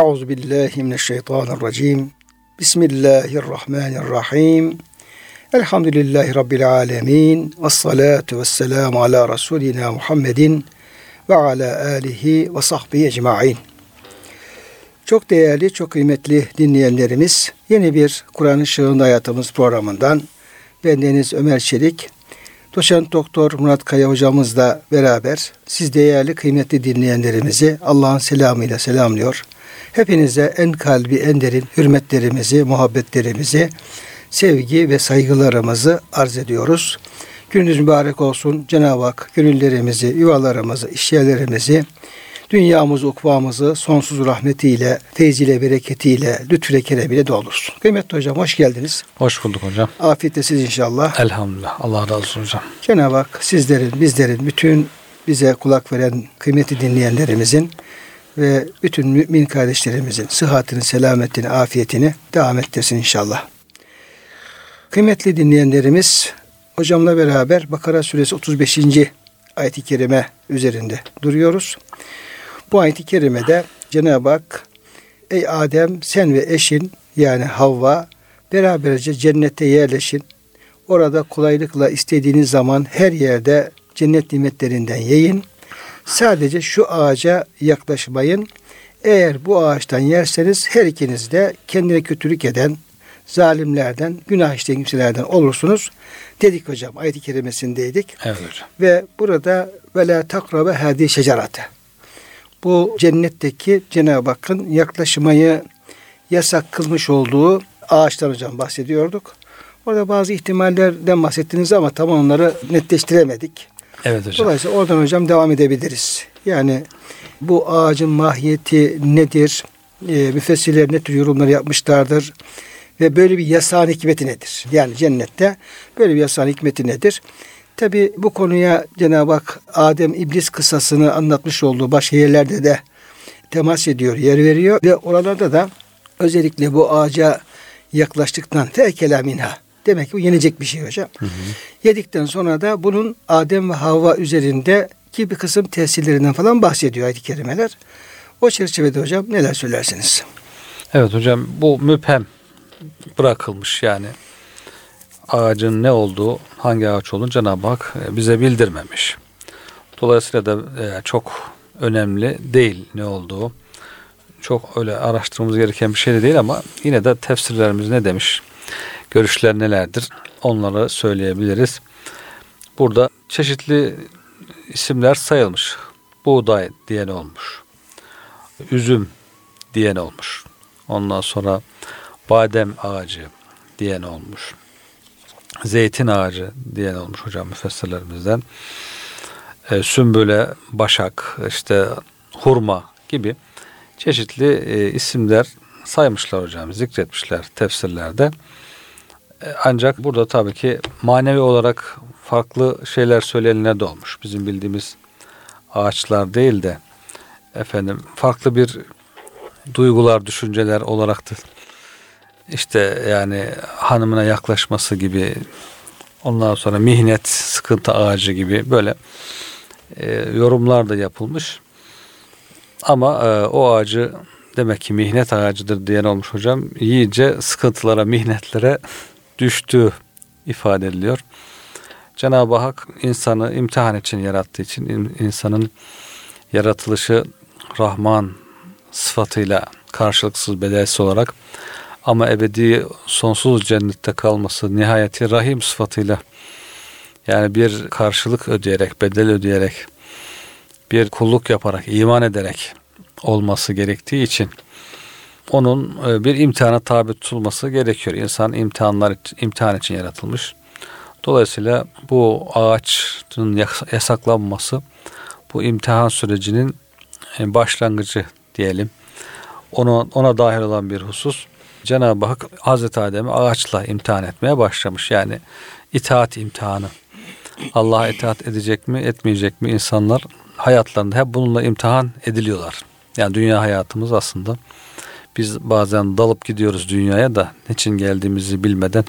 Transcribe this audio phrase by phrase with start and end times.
[0.00, 2.10] Euzu billahi mineşşeytanirracim.
[2.58, 4.78] Bismillahirrahmanirrahim.
[5.52, 7.54] Elhamdülillahi Rabbil alemin.
[7.62, 10.64] Ve salatu ve selamu ala Resulina Muhammedin
[11.28, 13.56] ve ala alihi ve sahbihi ecma'in.
[15.04, 20.22] Çok değerli, çok kıymetli dinleyenlerimiz, yeni bir Kur'an-ı Şığında Hayatımız programından
[20.84, 22.10] ben Deniz Ömer Çelik,
[22.76, 29.42] Doçent Doktor Murat Kaya hocamızla beraber siz değerli kıymetli dinleyenlerimizi Allah'ın selamıyla selamlıyor.
[29.92, 33.70] Hepinize en kalbi en derin hürmetlerimizi, muhabbetlerimizi,
[34.30, 36.98] sevgi ve saygılarımızı arz ediyoruz.
[37.50, 38.64] Gününüz mübarek olsun.
[38.68, 41.84] Cenab-ı Hak gönüllerimizi, yuvalarımızı, işyerlerimizi,
[42.50, 47.74] dünyamızı, ukvamızı sonsuz rahmetiyle, feyziyle, bereketiyle, lütfüyle, keremiyle doldursun.
[47.80, 49.04] Kıymetli hocam hoş geldiniz.
[49.18, 49.88] Hoş bulduk hocam.
[50.00, 51.20] Afiyette siz inşallah.
[51.20, 51.80] Elhamdülillah.
[51.80, 52.62] Allah razı olsun hocam.
[52.82, 54.88] Cenab-ı Hak sizlerin, bizlerin, bütün
[55.28, 57.70] bize kulak veren kıymetli dinleyenlerimizin
[58.38, 63.46] ve bütün mümin kardeşlerimizin sıhhatini, selametini, afiyetini devam ettirsin inşallah.
[64.90, 66.32] Kıymetli dinleyenlerimiz,
[66.76, 68.78] hocamla beraber Bakara suresi 35.
[69.56, 71.76] ayet-i kerime üzerinde duruyoruz.
[72.72, 74.66] Bu ayet-i kerimede Cenab-ı Hak
[75.30, 78.08] Ey Adem sen ve eşin yani Havva
[78.52, 80.22] beraberce cennete yerleşin.
[80.88, 85.44] Orada kolaylıkla istediğiniz zaman her yerde cennet nimetlerinden yiyin.
[86.04, 88.46] Sadece şu ağaca yaklaşmayın.
[89.04, 92.76] Eğer bu ağaçtan yerseniz her ikiniz de kendine kötülük eden
[93.26, 95.90] zalimlerden, günah işleyen kimselerden olursunuz.
[96.42, 98.16] Dedik hocam ayet-i kerimesindeydik.
[98.24, 98.68] Evet hocam.
[98.80, 101.79] Ve burada ve la takrabe hadi şecerate.
[102.64, 105.62] Bu cennetteki Cenab-ı Hakk'ın yaklaşmayı
[106.30, 109.34] yasak kılmış olduğu ağaçtan hocam bahsediyorduk.
[109.86, 113.68] Orada bazı ihtimallerden bahsettiniz ama tam onları netleştiremedik.
[114.04, 114.44] Evet hocam.
[114.44, 116.24] Dolayısıyla oradan hocam devam edebiliriz.
[116.46, 116.82] Yani
[117.40, 119.64] bu ağacın mahiyeti nedir?
[120.08, 122.32] E, müfessirler ne tür yorumlar yapmışlardır?
[123.00, 124.66] Ve böyle bir yasağın hikmeti nedir?
[124.72, 125.56] Yani cennette
[125.98, 127.22] böyle bir yasağın hikmeti nedir?
[127.80, 132.80] Tabi bu konuya Cenab-ı Hak Adem İblis kısasını anlatmış olduğu başka yerlerde de
[133.50, 135.68] temas ediyor, yer veriyor ve oralarda da
[136.18, 137.40] özellikle bu ağaca
[137.92, 141.08] yaklaştıktan fekela minha demek ki bu yenecek bir şey hocam.
[141.18, 141.30] Hı hı.
[141.84, 147.22] Yedikten sonra da bunun Adem ve Havva üzerinde ki bir kısım tesirlerinden falan bahsediyor ayet-i
[147.22, 147.70] kerimeler.
[148.40, 150.24] O çerçevede hocam neler söylersiniz?
[150.94, 152.26] Evet hocam bu müphem
[153.18, 154.06] bırakılmış yani
[155.30, 159.16] ağacın ne olduğu, hangi ağaç olduğunu Cenab-ı Hak e, bize bildirmemiş.
[160.00, 163.52] Dolayısıyla da e, çok önemli değil ne olduğu.
[164.40, 168.42] Çok öyle araştırmamız gereken bir şey de değil ama yine de tefsirlerimiz ne demiş,
[169.10, 170.08] görüşler nelerdir
[170.42, 171.80] onları söyleyebiliriz.
[172.78, 173.96] Burada çeşitli
[174.68, 175.76] isimler sayılmış.
[176.24, 177.62] Buğday diyen olmuş.
[178.70, 179.08] Üzüm
[179.74, 180.44] diyen olmuş.
[180.88, 181.60] Ondan sonra
[182.30, 183.26] badem ağacı
[183.78, 184.54] diyen olmuş.
[185.64, 188.42] Zeytin ağacı diyen olmuş hocam müfessirlerimizden.
[189.70, 191.86] E, sümbüle, başak, işte
[192.32, 193.36] hurma gibi
[193.98, 195.46] çeşitli e, isimler
[195.84, 198.30] saymışlar hocam, zikretmişler tefsirlerde.
[199.42, 204.18] E, ancak burada tabii ki manevi olarak farklı şeyler söylenenler de olmuş.
[204.22, 204.96] Bizim bildiğimiz
[205.74, 206.78] ağaçlar değil de
[207.54, 208.78] efendim farklı bir
[209.74, 211.34] duygular, düşünceler olarak da
[212.52, 215.34] işte yani hanımına yaklaşması gibi
[216.24, 218.94] ondan sonra mihnet, sıkıntı ağacı gibi böyle
[219.96, 221.60] e, yorumlar da yapılmış.
[222.82, 224.12] Ama e, o ağacı
[224.56, 226.64] demek ki mihnet ağacıdır diyen olmuş hocam.
[226.80, 228.78] İyice sıkıntılara, mihnetlere
[229.38, 229.92] düştüğü
[230.46, 231.24] ifade ediliyor.
[232.16, 235.70] Cenab-ı Hak insanı imtihan için yarattığı için insanın
[236.52, 237.24] yaratılışı
[237.80, 238.32] Rahman
[238.90, 241.34] sıfatıyla karşılıksız bedelsiz olarak
[242.04, 246.18] ama ebedi sonsuz cennette kalması nihayeti rahim sıfatıyla
[247.26, 249.72] yani bir karşılık ödeyerek, bedel ödeyerek,
[250.92, 252.72] bir kulluk yaparak, iman ederek
[253.22, 254.50] olması gerektiği için
[255.50, 258.16] onun e, bir imtihana tabi tutulması gerekiyor.
[258.16, 260.54] İnsan imtihanlar imtihan için yaratılmış.
[261.24, 264.82] Dolayısıyla bu ağaçın yasaklanması
[265.54, 266.76] bu imtihan sürecinin
[267.38, 268.24] e, başlangıcı
[268.54, 268.90] diyelim.
[269.72, 271.46] Ona, ona dahil olan bir husus.
[271.84, 275.10] Cenab-ı Hak Hazreti Adem'i ağaçla imtihan etmeye başlamış.
[275.10, 275.38] Yani
[275.92, 276.86] itaat imtihanı.
[277.74, 280.22] Allah'a itaat edecek mi, etmeyecek mi insanlar
[280.56, 282.82] hayatlarında hep bununla imtihan ediliyorlar.
[283.16, 284.56] Yani dünya hayatımız aslında
[285.36, 289.04] biz bazen dalıp gidiyoruz dünyaya da niçin geldiğimizi bilmeden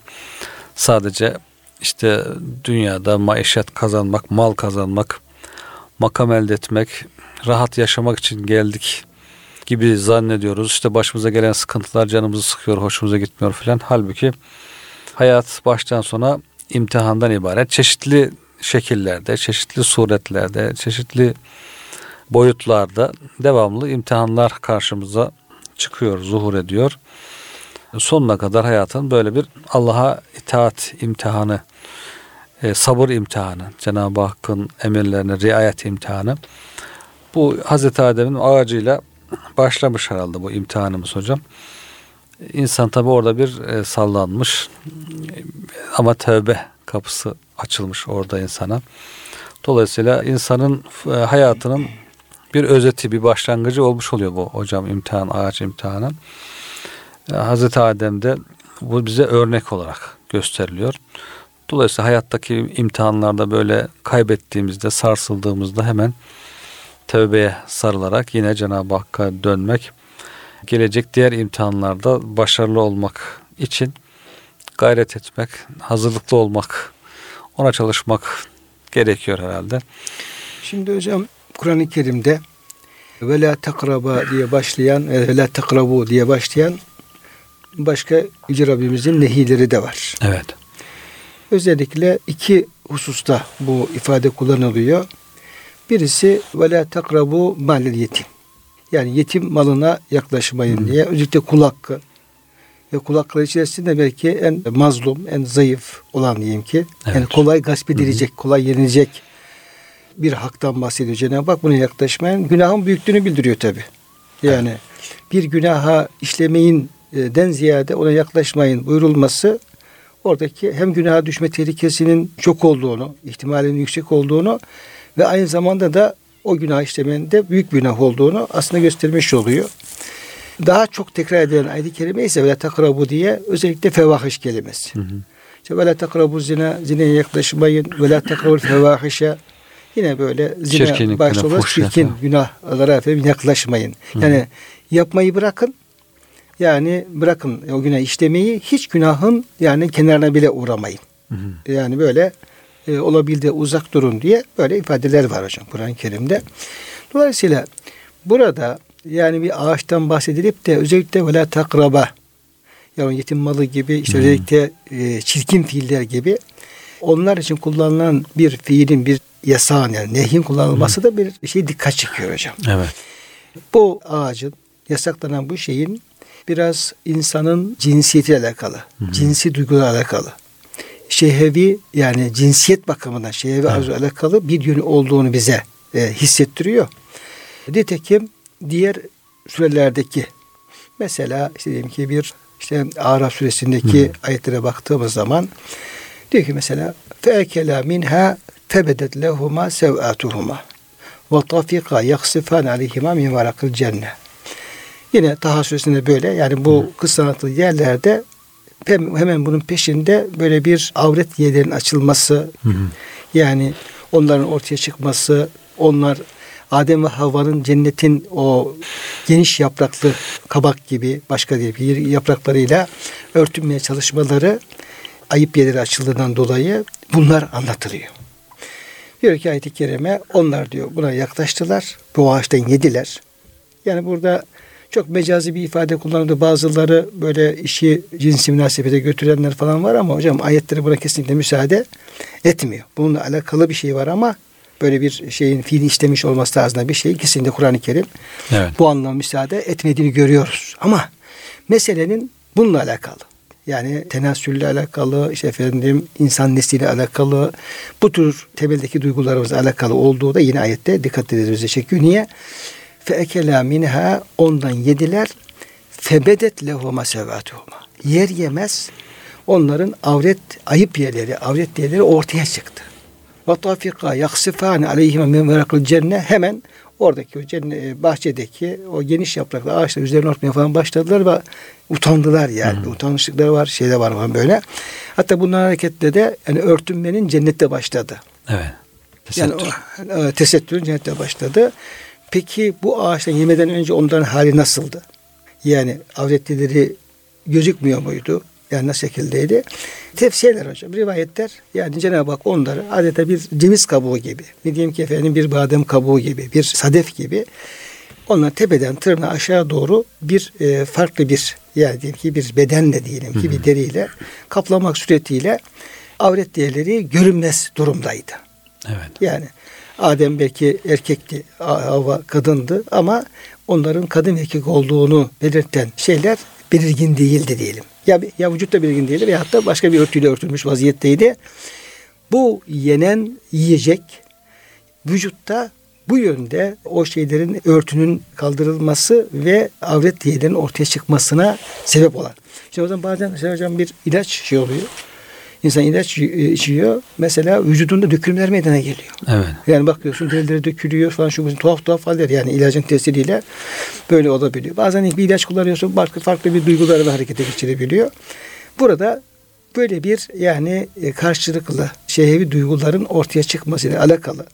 [0.75, 1.37] sadece
[1.81, 2.25] işte
[2.63, 5.19] dünyada maişet kazanmak, mal kazanmak,
[5.99, 7.05] makam elde etmek,
[7.47, 9.05] rahat yaşamak için geldik
[9.65, 10.67] gibi zannediyoruz.
[10.67, 13.79] İşte başımıza gelen sıkıntılar canımızı sıkıyor, hoşumuza gitmiyor filan.
[13.83, 14.31] Halbuki
[15.15, 17.69] hayat baştan sona imtihandan ibaret.
[17.69, 18.31] Çeşitli
[18.61, 21.33] şekillerde, çeşitli suretlerde, çeşitli
[22.29, 25.31] boyutlarda devamlı imtihanlar karşımıza
[25.75, 26.99] çıkıyor, zuhur ediyor.
[27.97, 31.59] Sonuna kadar hayatın böyle bir Allah'a itaat imtihanı,
[32.63, 36.35] e, sabır imtihanı, Cenab-ı Hakk'ın emirlerine riayet imtihanı.
[37.35, 39.01] Bu Hazreti Adem'in ağacıyla
[39.57, 41.39] başlamış herhalde bu imtihanımız hocam.
[42.53, 44.69] İnsan tabi orada bir e, sallanmış
[45.97, 48.81] ama tövbe kapısı açılmış orada insana.
[49.65, 51.85] Dolayısıyla insanın e, hayatının
[52.53, 56.11] bir özeti, bir başlangıcı olmuş oluyor bu hocam imtihan, ağaç imtihanı.
[57.31, 58.35] E, Hazreti Adem'de
[58.81, 60.93] bu bize örnek olarak gösteriliyor.
[61.69, 66.13] Dolayısıyla hayattaki imtihanlarda böyle kaybettiğimizde, sarsıldığımızda hemen
[67.11, 69.91] tövbeye sarılarak yine Cenab-ı Hakk'a dönmek,
[70.65, 73.93] gelecek diğer imtihanlarda başarılı olmak için
[74.77, 75.49] gayret etmek,
[75.79, 76.93] hazırlıklı olmak,
[77.57, 78.47] ona çalışmak
[78.91, 79.79] gerekiyor herhalde.
[80.63, 81.25] Şimdi hocam
[81.57, 82.39] Kur'an-ı Kerim'de
[83.21, 86.79] ve la takraba diye başlayan ve la takrabu diye başlayan
[87.77, 90.15] başka Yüce Rabbimizin nehileri de var.
[90.21, 90.45] Evet.
[91.51, 95.05] Özellikle iki hususta bu ifade kullanılıyor.
[95.91, 98.25] Birisi ve la takrabu malil yetim.
[98.91, 101.03] Yani yetim malına yaklaşmayın diye.
[101.03, 102.01] Özellikle kul hakkı.
[102.93, 106.85] Ve kul hakları içerisinde belki en mazlum, en zayıf olan diyeyim ki.
[107.05, 107.15] Evet.
[107.15, 108.35] Yani kolay gasp edilecek, Hı.
[108.35, 109.09] kolay yenilecek
[110.17, 111.63] bir haktan bahsediyor Cenab-ı Hak.
[111.63, 112.47] Buna yaklaşmayın.
[112.47, 113.79] Günahın büyüklüğünü bildiriyor tabi.
[114.43, 114.79] Yani evet.
[115.31, 119.59] bir günaha işlemeyin den ziyade ona yaklaşmayın buyurulması
[120.23, 124.59] oradaki hem günaha düşme tehlikesinin çok olduğunu, ihtimalinin yüksek olduğunu
[125.17, 129.69] ve aynı zamanda da o günah işlemenin de büyük bir günah olduğunu aslında göstermiş oluyor.
[130.65, 134.95] Daha çok tekrar edilen ayet-i kerime ise ve takrabu diye özellikle fevahiş kelimesi.
[134.95, 135.15] Hı hı.
[135.63, 139.37] İşte ve la takrabu zina, zineye yaklaşmayın ve la takrabu fevahişe
[139.95, 143.95] yine böyle zina başta olarak çirkin günahlara efendim yaklaşmayın.
[144.13, 144.19] Hı.
[144.19, 144.47] Yani
[144.91, 145.73] yapmayı bırakın
[146.59, 150.99] yani bırakın o günah işlemeyi hiç günahın yani kenarına bile uğramayın.
[151.29, 151.71] Hı hı.
[151.71, 152.31] Yani böyle
[152.91, 156.41] e, olabildiği uzak durun diye böyle ifadeler var hocam Kur'an-ı Kerim'de.
[157.13, 157.65] Dolayısıyla
[158.25, 162.09] burada yani bir ağaçtan bahsedilip de özellikle vela takraba
[162.97, 164.19] yani yetim malı gibi işte hmm.
[164.19, 166.37] özellikle e, çirkin fiiller gibi
[167.01, 171.03] onlar için kullanılan bir fiilin bir yasağın yani nehyin kullanılması hmm.
[171.03, 172.55] da bir şey dikkat çekiyor hocam.
[172.69, 172.93] Evet.
[173.73, 174.53] Bu ağacın
[174.89, 176.01] yasaklanan bu şeyin
[176.47, 180.33] biraz insanın cinsiyetiyle alakalı, hı cinsi duygularla alakalı
[181.11, 183.65] şehvi yani cinsiyet bakımından şehvi evet.
[183.65, 185.63] arzu alakalı bir yönü olduğunu bize
[185.93, 186.87] e, hissettiriyor.
[187.67, 188.29] Nitekim
[188.69, 188.95] diğer
[189.47, 190.25] sürelerdeki
[190.99, 194.11] mesela işte diyelim ki bir işte Araf suresindeki Hı.
[194.23, 195.49] ayetlere baktığımız zaman
[196.31, 198.37] diyor ki mesela feekela minha
[198.67, 200.63] febedet lehuma sevatuhuma
[201.31, 204.09] ve tafika yaksifan aleyhima min varakil cennet.
[205.13, 208.23] Yine Taha suresinde böyle yani bu kısa anlatılı yerlerde
[208.87, 212.87] hemen bunun peşinde böyle bir avret yerlerin açılması hı hı.
[213.33, 213.73] yani
[214.11, 216.17] onların ortaya çıkması onlar
[216.71, 218.75] Adem ve Havva'nın cennetin o
[219.27, 220.11] geniş yapraklı
[220.47, 222.87] kabak gibi başka bir yapraklarıyla
[223.33, 224.59] örtünmeye çalışmaları
[225.29, 228.07] ayıp yerleri açıldığından dolayı bunlar anlatılıyor.
[229.21, 231.97] Diyor ki ayet-i kerime onlar diyor buna yaklaştılar.
[232.15, 233.21] Bu ağaçtan yediler.
[233.85, 234.43] Yani burada
[234.91, 236.41] çok mecazi bir ifade kullanıldı.
[236.41, 241.85] Bazıları böyle işi cinsi münasebete götürenler falan var ama hocam ayetleri buna kesinlikle müsaade
[242.45, 242.83] etmiyor.
[242.97, 244.35] Bununla alakalı bir şey var ama
[244.81, 248.05] böyle bir şeyin fiili işlemiş olması tarzında bir şey kesinlikle Kur'an-ı Kerim
[248.51, 248.69] evet.
[248.79, 250.75] bu anlamda müsaade etmediğini görüyoruz.
[250.81, 251.09] Ama
[251.69, 253.17] meselenin bununla alakalı.
[253.67, 257.51] Yani tenasülle alakalı, işte efendim insan nesliyle alakalı,
[258.01, 262.01] bu tür temeldeki duygularımızla alakalı olduğu da yine ayette dikkat edilmemize çekiyor.
[262.01, 262.27] Niye?
[263.05, 265.27] Fe ekela minha ondan yediler.
[265.91, 267.77] Febedet lehuma sevatuhuma.
[268.03, 268.89] Yer yemez
[269.47, 272.83] onların avret ayıp yerleri, avret yerleri ortaya çıktı.
[273.47, 276.63] Ve tafika yaksifane aleyhime min verakıl cennet hemen
[276.99, 281.41] oradaki o cennet, e, bahçedeki o geniş yapraklı ağaçlar üzerine örtmeye falan başladılar ve
[281.89, 282.85] utandılar yani.
[282.85, 282.91] Hmm.
[282.91, 284.61] Utanmışlıkları var, şeyde var falan böyle.
[285.15, 288.19] Hatta bundan hareketle de yani örtünmenin cennette başladı.
[288.49, 288.71] Evet.
[289.25, 289.67] Tesettür.
[289.97, 291.71] Yani o, tesettürün cennette başladı.
[292.31, 295.01] Peki bu ağaçtan yemeden önce onların hali nasıldı?
[295.63, 296.95] Yani avretlileri
[297.47, 298.43] gözükmüyor muydu?
[298.71, 299.63] Yani nasıl şekildeydi?
[300.15, 305.03] Tefsirler hocam, rivayetler yani Cenab-ı Hak onları adeta bir ceviz kabuğu gibi, ne diyeyim ki
[305.03, 307.45] efendim bir badem kabuğu gibi, bir sadef gibi
[308.27, 313.41] onlar tepeden tırnağa aşağı doğru bir e, farklı bir yani diyelim ki bir bedenle diyelim
[313.41, 314.07] ki bir deriyle
[314.49, 315.59] kaplamak suretiyle
[316.19, 318.31] avret değerleri görünmez durumdaydı.
[318.87, 319.11] Evet.
[319.21, 319.45] Yani
[320.01, 323.25] Adem belki erkekti, Havva kadındı ama
[323.67, 326.37] onların kadın erkek olduğunu belirten şeyler
[326.71, 327.83] belirgin değildi diyelim.
[328.07, 331.35] Ya, ya vücutta belirgin değildi veyahut da başka bir örtüyle örtülmüş vaziyetteydi.
[332.31, 334.01] Bu yenen yiyecek
[335.05, 335.71] vücutta
[336.09, 342.31] bu yönde o şeylerin örtünün kaldırılması ve avret diyelerin ortaya çıkmasına sebep olan.
[342.71, 344.81] Şimdi o zaman bazen mesela hocam bir ilaç şey oluyor.
[345.63, 347.01] İnsan ilaç içiyor.
[347.17, 349.13] Mesela vücudunda dökülmeler meydana geliyor.
[349.27, 349.45] Evet.
[349.67, 353.41] Yani bakıyorsun derileri dökülüyor falan şu tuhaf tuhaf haller yani ilacın tesiriyle
[354.11, 354.77] böyle olabiliyor.
[354.77, 358.11] Bazen bir ilaç kullanıyorsun farklı farklı bir duyguları da harekete geçirebiliyor.
[358.79, 359.21] Burada
[359.75, 364.45] böyle bir yani e, karşılıklı şehvi duyguların ortaya çıkmasıyla alakalı.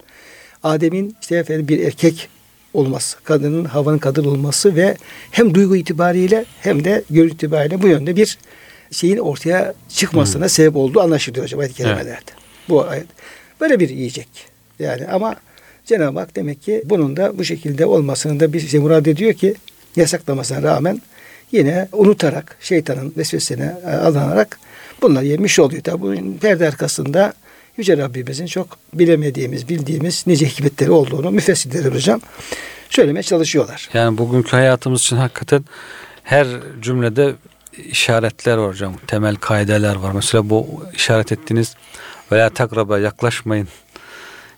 [0.64, 2.30] Adem'in işte efendim bir erkek
[2.74, 4.98] olması, kadının havanın kadın olması ve
[5.32, 8.38] hem duygu itibariyle hem de görüntü itibariyle bu yönde bir
[8.92, 10.50] şeyin ortaya çıkmasına hmm.
[10.50, 12.10] sebep olduğu anlaşılıyor hocam ayet kelimelerde.
[12.10, 12.24] Evet.
[12.70, 13.08] Bu ayet.
[13.62, 14.28] Böyle bir yiyecek.
[14.80, 15.36] Yani ama
[15.86, 19.56] Cenab-ı Hak demek ki bunun da bu şekilde olmasını da bir şey murad ediyor ki
[19.96, 21.02] yasaklamasına rağmen
[21.52, 24.60] yine unutarak şeytanın vesvesesine e, alınarak
[25.02, 25.84] bunlar yemiş oluyor.
[25.84, 27.34] Tabi bunun perde arkasında
[27.78, 32.22] Yüce Rabbimizin çok bilemediğimiz, bildiğimiz nice hikmetleri olduğunu müfessirler hocam
[32.90, 33.90] söylemeye çalışıyorlar.
[33.94, 35.66] Yani bugünkü hayatımız için hakikaten
[36.24, 36.48] her
[36.82, 37.36] cümlede
[37.78, 38.94] işaretler var hocam.
[39.08, 40.12] Temel kaideler var.
[40.12, 41.76] Mesela bu işaret ettiğiniz
[42.32, 43.68] veya takraba yaklaşmayın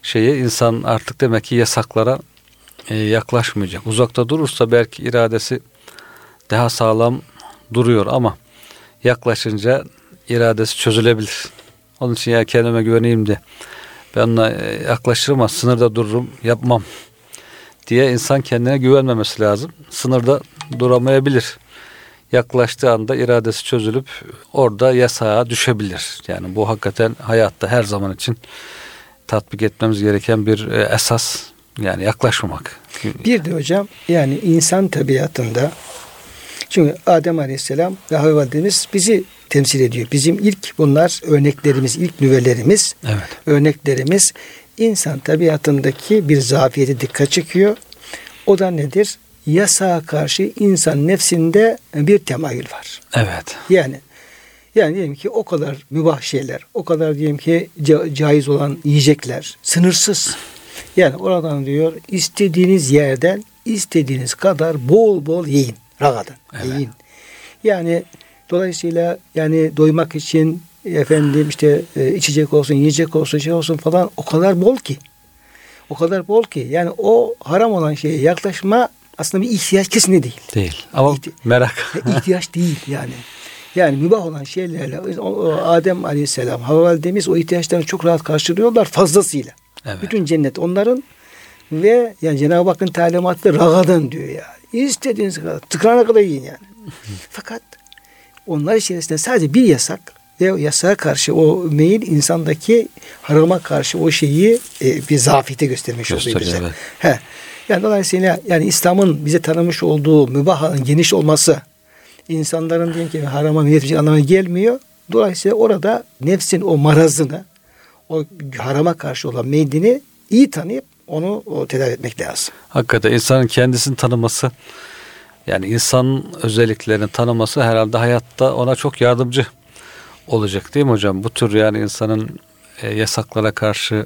[0.01, 2.19] şeyi insan artık demek ki yasaklara
[2.89, 3.87] e, yaklaşmayacak.
[3.87, 5.59] Uzakta durursa belki iradesi
[6.49, 7.21] daha sağlam
[7.73, 8.37] duruyor ama
[9.03, 9.83] yaklaşınca
[10.29, 11.45] iradesi çözülebilir.
[11.99, 13.39] Onun için ya kendime güveneyim de
[14.15, 16.83] ben ona e, yaklaşırım ama sınırda dururum yapmam
[17.87, 19.71] diye insan kendine güvenmemesi lazım.
[19.89, 20.39] Sınırda
[20.79, 21.57] duramayabilir.
[22.31, 24.07] Yaklaştığı anda iradesi çözülüp
[24.53, 26.21] orada yasağa düşebilir.
[26.27, 28.37] Yani bu hakikaten hayatta her zaman için
[29.27, 31.43] tatbik etmemiz gereken bir e, esas.
[31.81, 32.79] Yani yaklaşmamak.
[33.25, 35.71] Bir de hocam yani insan tabiatında
[36.69, 40.07] çünkü Adem Aleyhisselam ve Havva Validemiz bizi temsil ediyor.
[40.11, 43.29] Bizim ilk bunlar örneklerimiz, ilk nüvelerimiz, evet.
[43.45, 44.33] örneklerimiz
[44.77, 47.77] insan tabiatındaki bir zafiyete dikkat çekiyor.
[48.45, 49.17] O da nedir?
[49.47, 53.01] Yasağa karşı insan nefsinde bir temayül var.
[53.15, 53.55] Evet.
[53.69, 53.99] Yani
[54.75, 59.57] yani diyelim ki o kadar mübah şeyler, o kadar diyelim ki ca- caiz olan yiyecekler,
[59.63, 60.35] sınırsız.
[60.97, 65.75] Yani oradan diyor istediğiniz yerden istediğiniz kadar bol bol yiyin.
[66.01, 66.65] Ragadan evet.
[66.65, 66.89] yiyin.
[67.63, 68.03] Yani
[68.49, 74.25] Dolayısıyla yani doymak için efendim işte e, içecek olsun, yiyecek olsun, şey olsun falan o
[74.25, 74.97] kadar bol ki.
[75.89, 76.67] O kadar bol ki.
[76.69, 80.39] Yani o haram olan şeye yaklaşma aslında bir ihtiyaç kesinlikle değil.
[80.55, 80.85] Değil.
[80.93, 81.93] Ama İhti- merak.
[82.17, 83.13] ihtiyaç değil yani.
[83.75, 84.99] Yani mübah olan şeylerle
[85.63, 89.51] Adem Aleyhisselam, Havva Validemiz o ihtiyaçlarını çok rahat karşılıyorlar fazlasıyla.
[89.85, 89.97] Evet.
[90.01, 91.03] Bütün cennet onların
[91.71, 94.45] ve yani Cenab-ı Hakk'ın talimatı ragadan diyor ya.
[94.73, 96.91] İstediğiniz kadar tıkırana kadar yiyin yani.
[97.29, 97.61] Fakat
[98.47, 102.87] onlar içerisinde sadece bir yasak ve yasağa karşı o meyil insandaki
[103.21, 106.57] harama karşı o şeyi e, bir zafiyete göstermiş oluyor bize.
[106.57, 106.71] Evet.
[106.99, 107.19] He.
[107.69, 111.61] Yani dolayısıyla yani İslam'ın bize tanımış olduğu mübah geniş olması
[112.29, 114.79] insanların diyelim ki harama niyet anlamına gelmiyor.
[115.11, 117.45] Dolayısıyla orada nefsin o marazını
[118.09, 118.23] o
[118.57, 122.53] harama karşı olan meydini iyi tanıyıp onu o tedavi etmek lazım.
[122.69, 124.51] Hakikaten insanın kendisini tanıması
[125.47, 129.45] yani insan özelliklerini tanıması herhalde hayatta ona çok yardımcı
[130.27, 131.23] olacak değil mi hocam?
[131.23, 132.39] Bu tür yani insanın
[132.81, 134.05] e, yasaklara karşı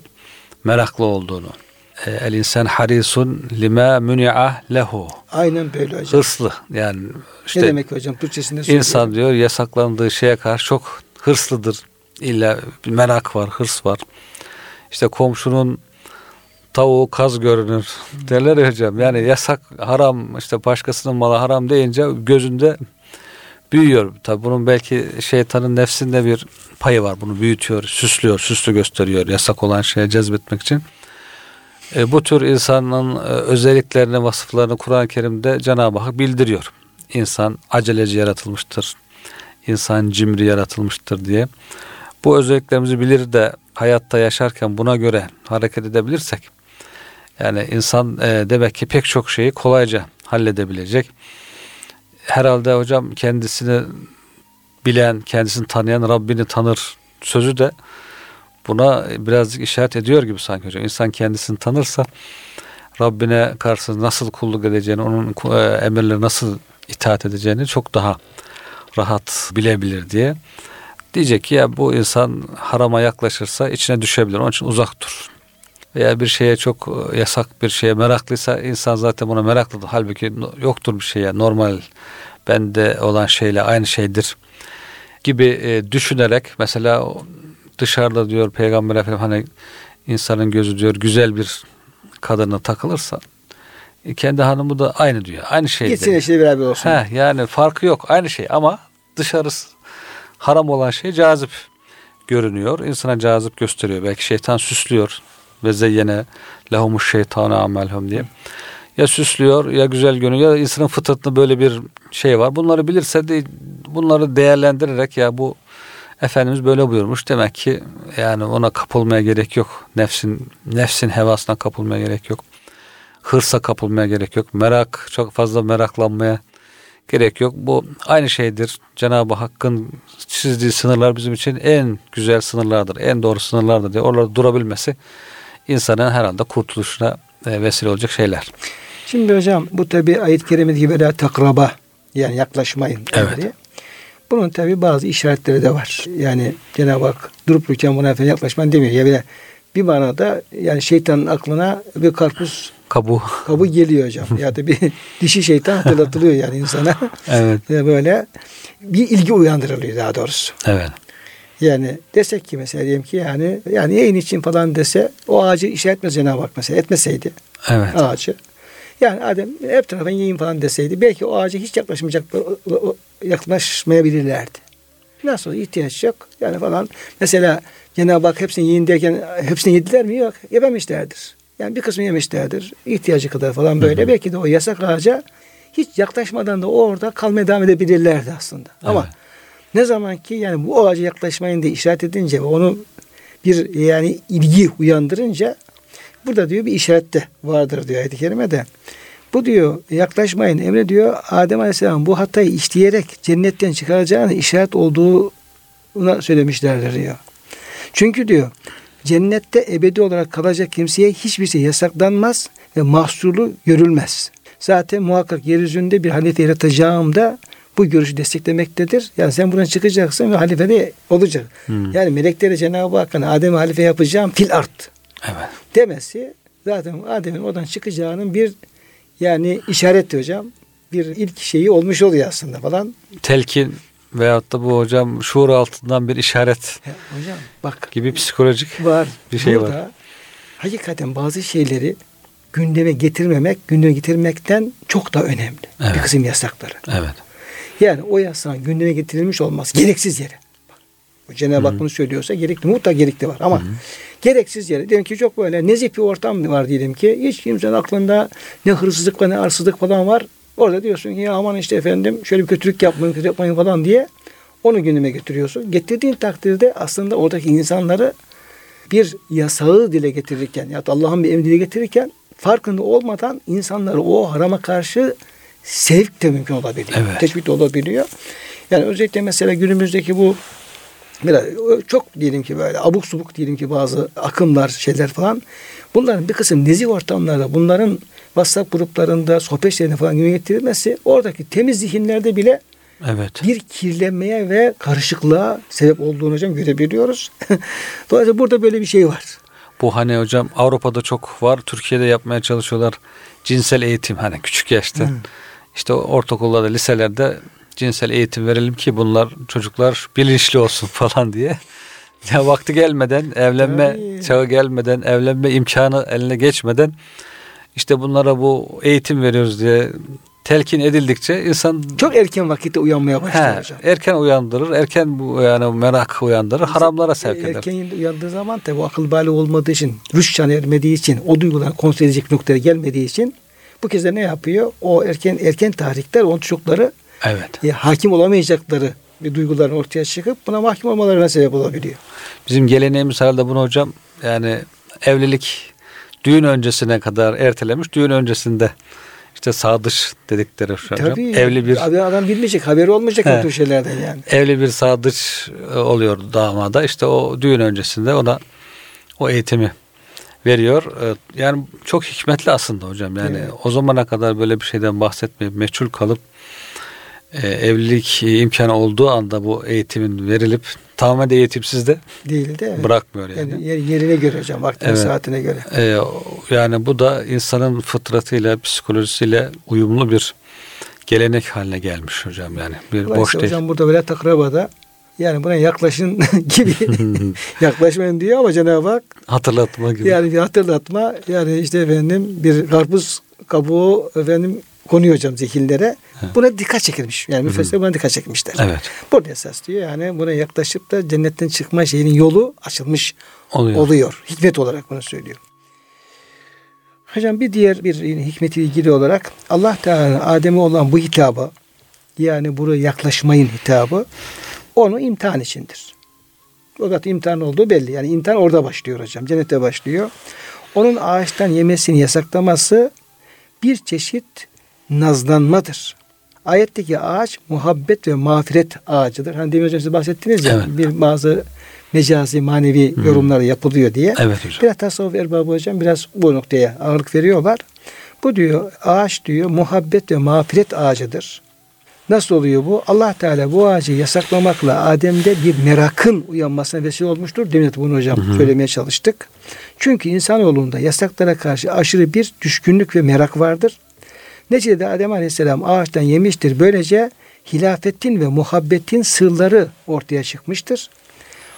[0.63, 1.49] meraklı olduğunu.
[2.05, 5.07] E, el insan harisun lima muni'a lehu.
[5.31, 6.19] Aynen böyle hocam.
[6.19, 7.01] Hırslı yani
[7.45, 8.79] işte ne demek hocam Türkçesinde söylüyor.
[8.79, 11.79] İnsan diyor yasaklandığı şeye karşı çok hırslıdır.
[12.19, 13.99] İlla bir merak var, hırs var.
[14.91, 15.77] İşte komşunun
[16.73, 18.99] tavuğu kaz görünür derler ya hocam.
[18.99, 22.77] Yani yasak haram işte başkasının malı haram deyince gözünde
[23.71, 24.13] büyüyor.
[24.23, 26.45] Tabi bunun belki şeytanın nefsinde bir
[26.79, 27.21] payı var.
[27.21, 30.81] Bunu büyütüyor, süslüyor, süslü gösteriyor yasak olan şeye cezbetmek için.
[31.95, 36.71] E, bu tür insanın e, özelliklerini, vasıflarını Kur'an-ı Kerim'de Cenab-ı Hak bildiriyor.
[37.13, 38.93] İnsan aceleci yaratılmıştır.
[39.67, 41.47] İnsan cimri yaratılmıştır diye.
[42.25, 46.49] Bu özelliklerimizi bilir de hayatta yaşarken buna göre hareket edebilirsek
[47.39, 51.09] yani insan e, demek ki pek çok şeyi kolayca halledebilecek.
[52.23, 53.81] Herhalde hocam kendisini
[54.85, 57.71] bilen, kendisini tanıyan Rabbini tanır sözü de
[58.67, 60.83] buna birazcık işaret ediyor gibi sanki hocam.
[60.83, 62.05] İnsan kendisini tanırsa
[63.01, 68.17] Rabbine karşı nasıl kulluk edeceğini, onun e, emirleri nasıl itaat edeceğini çok daha
[68.97, 70.35] rahat bilebilir diye.
[71.13, 74.37] Diyecek ki ya bu insan harama yaklaşırsa içine düşebilir.
[74.37, 75.29] Onun için uzak dur.
[75.95, 79.87] Veya bir şeye çok e, yasak bir şeye meraklıysa insan zaten buna meraklıdır.
[79.87, 81.79] Halbuki yoktur bir şeye normal
[82.47, 84.37] bende olan şeyle aynı şeydir
[85.23, 87.05] gibi e, düşünerek mesela
[87.77, 89.45] dışarıda diyor Peygamber Efendimiz hani
[90.07, 91.63] insanın gözü diyor güzel bir
[92.21, 93.19] kadına takılırsa
[94.05, 95.43] e, kendi hanımı da aynı diyor.
[95.49, 95.87] Aynı şey.
[95.87, 96.89] Gitsin eşiyle beraber olsun.
[96.89, 98.05] Heh, yani farkı yok.
[98.11, 98.79] Aynı şey ama
[99.17, 99.67] dışarısı
[100.37, 101.49] haram olan şey cazip
[102.27, 102.79] görünüyor.
[102.79, 104.03] İnsana cazip gösteriyor.
[104.03, 105.19] Belki şeytan süslüyor.
[105.63, 106.25] Ve zeyyene
[106.73, 108.25] lehumuş şeytanu amelhum diye.
[108.97, 111.79] Ya süslüyor ya güzel görünüyor ya insanın fıtratında böyle bir
[112.11, 112.55] şey var.
[112.55, 113.43] Bunları bilirse de
[113.87, 115.55] bunları değerlendirerek ya bu
[116.23, 117.29] Efendimiz böyle buyurmuş.
[117.29, 117.83] Demek ki
[118.17, 119.89] yani ona kapılmaya gerek yok.
[119.95, 122.39] Nefsin nefsin hevasına kapılmaya gerek yok.
[123.21, 124.53] Hırsa kapılmaya gerek yok.
[124.53, 126.39] Merak çok fazla meraklanmaya
[127.07, 127.53] gerek yok.
[127.57, 128.79] Bu aynı şeydir.
[128.95, 129.89] Cenab-ı Hakk'ın
[130.27, 132.97] çizdiği sınırlar bizim için en güzel sınırlardır.
[132.97, 134.95] En doğru sınırlardır diye orada durabilmesi
[135.67, 138.51] insanın herhalde kurtuluşuna e, vesile olacak şeyler.
[139.05, 141.71] Şimdi hocam bu tabi ayet-i kerimedeki böyle takraba
[142.15, 142.99] yani yaklaşmayın.
[143.13, 143.37] Evet.
[143.37, 143.53] Diye.
[144.31, 146.05] Bunun tabi bazı işaretleri de var.
[146.17, 148.91] Yani Cenab-ı Hak durup dururken buna efendim yaklaşman demiyor.
[148.91, 149.23] Ya bile
[149.75, 154.27] bir manada yani şeytanın aklına bir karpuz kabuğu kabuğu geliyor hocam.
[154.39, 154.77] ya da bir
[155.21, 156.97] dişi şeytan hatırlatılıyor yani insana.
[157.27, 157.61] evet.
[157.69, 158.25] böyle
[158.81, 160.53] bir ilgi uyandırılıyor daha doğrusu.
[160.65, 160.89] Evet.
[161.61, 165.97] Yani desek ki mesela diyelim ki yani yani yayın için falan dese o ağacı işaret
[165.97, 167.31] etmez Cenab-ı Hak mesela etmeseydi
[167.69, 167.95] evet.
[167.95, 168.35] ağacı.
[169.01, 172.23] Yani Adem hep tarafından yiyin falan deseydi belki o ağaca hiç yaklaşmayacak
[173.23, 174.63] yaklaşmayabilirlerdi.
[175.23, 176.89] Nasıl ihtiyaç yok yani falan.
[177.19, 177.61] Mesela
[177.95, 180.17] Cenab-ı Hak hepsini yiyin derken hepsini yediler mi?
[180.17, 180.33] Yok.
[180.51, 181.35] Yememişlerdir.
[181.59, 182.73] Yani bir kısmı yemişlerdir.
[182.85, 184.01] ihtiyacı kadar falan böyle.
[184.01, 184.07] Hı hı.
[184.07, 185.23] Belki de o yasak ağaca
[185.73, 188.69] hiç yaklaşmadan da orada kalmaya devam edebilirlerdi aslında.
[188.69, 188.89] Evet.
[188.89, 189.09] Ama
[189.73, 192.77] ne zaman ki yani bu ağaca yaklaşmayın diye işaret edince ve onu
[193.45, 195.55] bir yani ilgi uyandırınca
[196.25, 198.65] burada diyor bir işarette vardır diyor ayet-i kerimede.
[199.33, 206.93] Bu diyor yaklaşmayın emre diyor Adem Aleyhisselam bu hatayı işleyerek cennetten çıkaracağını işaret olduğuna söylemişlerdir
[206.93, 207.15] diyor.
[207.93, 208.51] Çünkü diyor
[209.03, 214.31] cennette ebedi olarak kalacak kimseye hiçbir şey yasaklanmaz ve mahsuru görülmez.
[214.59, 217.39] Zaten muhakkak yeryüzünde bir halife yaratacağım da
[217.77, 219.11] bu görüşü desteklemektedir.
[219.17, 221.45] Yani sen buradan çıkacaksın ve halife de olacak.
[221.65, 221.91] Hmm.
[221.91, 224.89] Yani melekleri Cenab-ı Hakk'ın Adem'i halife yapacağım fil art.
[225.23, 225.49] Evet.
[225.75, 226.33] Demesi
[226.65, 228.53] zaten Adem'in oradan çıkacağının bir
[229.19, 230.45] yani işaret hocam.
[230.91, 232.95] Bir ilk şeyi olmuş oluyor aslında falan.
[233.21, 233.75] Telkin
[234.13, 239.07] veyahut da bu hocam şuur altından bir işaret ya hocam bak gibi psikolojik var.
[239.31, 239.87] bir şey Burada, var.
[240.57, 241.95] Hakikaten bazı şeyleri
[242.53, 245.57] gündeme getirmemek, gündeme getirmekten çok daha önemli.
[245.81, 245.95] Evet.
[245.95, 246.73] Bir kısım yasakları.
[246.87, 247.15] Evet.
[247.79, 250.42] Yani o yasağın gündeme getirilmiş olması gereksiz yere.
[251.35, 253.69] Cenab-ı Hak bunu söylüyorsa gerekli, mutlaka gerekli var ama Hı-hı.
[254.21, 254.89] gereksiz yere.
[254.89, 258.29] Diyelim ki çok böyle nezih bir ortam var diyelim ki hiç kimsenin aklında
[258.65, 260.25] ne hırsızlık ve ne arsızlık falan var.
[260.57, 264.07] Orada diyorsun ki ya aman işte efendim şöyle bir kötülük yapmayın, kötülük yapmayın falan diye
[264.63, 265.71] onu gündeme getiriyorsun.
[265.71, 268.13] Getirdiğin takdirde aslında oradaki insanları
[268.91, 274.61] bir yasağı dile getirirken ya Allah'ın bir emri dile getirirken farkında olmadan insanları o harama
[274.61, 275.15] karşı
[275.63, 276.97] sevk de mümkün olabiliyor.
[276.97, 277.19] Evet.
[277.19, 278.05] Teşvik de olabiliyor.
[278.71, 280.35] Yani özellikle mesela günümüzdeki bu
[281.27, 281.43] biraz
[281.87, 285.41] çok diyelim ki böyle abuk subuk diyelim ki bazı akımlar şeyler falan
[285.95, 291.79] bunların bir kısım nezih ortamlarda bunların WhatsApp gruplarında sohbet şeylerine falan güne getirilmesi oradaki temiz
[291.79, 292.61] zihinlerde bile
[293.07, 293.43] evet.
[293.43, 297.31] bir kirlenmeye ve karışıklığa sebep olduğunu hocam görebiliyoruz.
[298.11, 299.23] Dolayısıyla burada böyle bir şey var.
[299.81, 301.59] Bu hani hocam Avrupa'da çok var.
[301.65, 302.93] Türkiye'de yapmaya çalışıyorlar.
[303.43, 305.09] Cinsel eğitim hani küçük yaşta.
[305.09, 305.15] Hmm.
[305.75, 307.37] İşte ortaokullarda, liselerde
[307.75, 311.57] cinsel eğitim verelim ki bunlar çocuklar bilinçli olsun falan diye.
[312.33, 314.21] Ya vakti gelmeden, evlenme Ay.
[314.21, 316.93] çağı gelmeden, evlenme imkanı eline geçmeden
[317.75, 319.91] işte bunlara bu eğitim veriyoruz diye
[320.43, 323.79] telkin edildikçe insan çok erken vakitte uyanmaya başlıyor hocam.
[323.83, 327.55] Erken uyandırır, erken bu yani merak uyandırır, haramlara sevk eder.
[327.55, 332.31] Erken uyandığı zaman tabi akıl bali olmadığı için, rüş ermediği için, o duygular kontrol edecek
[332.31, 333.35] noktaya gelmediği için
[333.83, 334.71] bu kez de ne yapıyor?
[334.81, 336.91] O erken erken tarihler onun çocukları
[337.23, 337.63] evet.
[337.63, 341.95] e, hakim olamayacakları bir duyguların ortaya çıkıp buna mahkum olmalarına sebep olabiliyor.
[342.47, 344.59] Bizim geleneğimiz herhalde bunu hocam yani
[345.05, 345.73] evlilik
[346.23, 347.93] düğün öncesine kadar ertelemiş.
[347.93, 348.71] Düğün öncesinde
[349.35, 351.19] işte sadıç dedikleri şu Tabii, hocam.
[351.19, 354.21] Evli bir abi adam bilmeyecek, haberi olmayacak o tür şeylerden yani.
[354.27, 356.83] Evli bir sadıç e, oluyor damada.
[356.83, 358.39] İşte o düğün öncesinde ona
[359.19, 359.71] o eğitimi
[360.45, 360.83] veriyor.
[361.01, 363.15] Ee, Yani çok hikmetli aslında hocam.
[363.15, 363.51] Yani Evet.
[363.63, 366.19] o zamana kadar böyle bir şeyden bahsetmeyip meçhul kalıp
[367.41, 370.61] e, evlilik imkanı olduğu anda bu eğitimin verilip
[370.97, 371.97] tamamen de eğitimsiz de
[372.29, 372.77] Değil de.
[372.83, 373.39] bırakmıyor yani.
[373.51, 374.99] Yani yer- yerine göre hocam, vaktine Evet.
[374.99, 375.57] saatine göre.
[375.75, 375.97] Ee,
[376.55, 380.33] yani bu da insanın fıtratıyla, psikolojisiyle uyumlu bir
[381.07, 382.75] gelenek haline gelmiş hocam yani.
[382.93, 383.45] Bir boş değil.
[383.45, 384.69] hocam burada velayet akrabada
[385.19, 386.19] yani buna yaklaşın
[386.55, 386.75] gibi
[387.61, 390.07] yaklaşmayın diyor ama Cenab-ı Hak Hatırlatma gibi.
[390.07, 395.95] yani bir hatırlatma yani işte efendim bir karpuz kabuğu efendim konuyor hocam zehirlere.
[396.35, 397.29] Buna dikkat çekilmiş.
[397.29, 398.55] Yani müfessirler buna dikkat çekmişler.
[398.59, 398.91] Evet.
[399.11, 403.15] Burada esas diyor yani buna yaklaşıp da cennetten çıkma şeyinin yolu açılmış
[403.51, 403.77] Oluyor.
[403.79, 404.23] oluyor.
[404.29, 405.37] Hikmet olarak bunu söylüyor.
[407.05, 411.51] Hocam bir diğer bir hikmeti ilgili olarak Allah Teala Adem'e olan bu hitabı
[412.19, 414.05] yani buraya yaklaşmayın hitabı
[414.75, 415.93] onu imtihan içindir.
[416.79, 417.91] Zaten imtihan olduğu belli.
[417.91, 419.25] Yani imtihan orada başlıyor hocam.
[419.25, 420.09] Cennette başlıyor.
[420.75, 422.91] Onun ağaçtan yemesini yasaklaması
[423.63, 424.47] bir çeşit
[424.89, 425.95] nazlanmadır.
[426.45, 429.35] Ayetteki ağaç muhabbet ve mağfiret ağacıdır.
[429.35, 430.77] Hani demin hocam siz bahsettiniz ya Evet.
[430.77, 431.43] bir bazı
[431.93, 434.13] mecazi manevi yorumlar yapılıyor diye.
[434.19, 434.59] Evet hocam.
[434.61, 437.59] Biraz tasavvuf erbabı hocam biraz bu noktaya ağırlık veriyorlar.
[438.23, 441.41] Bu diyor ağaç diyor muhabbet ve mağfiret ağacıdır.
[442.09, 442.83] Nasıl oluyor bu?
[442.87, 447.51] Allah Teala bu ağacı yasaklamakla Adem'de bir merakın uyanmasına vesile olmuştur.
[447.51, 449.27] Demin de bunu hocam söylemeye çalıştık.
[449.79, 453.77] Çünkü insanoğlunda yasaklara karşı aşırı bir düşkünlük ve merak vardır.
[454.53, 456.59] Neticede Adem Aleyhisselam ağaçtan yemiştir.
[456.59, 457.11] Böylece
[457.53, 460.89] hilafetin ve muhabbetin sırları ortaya çıkmıştır.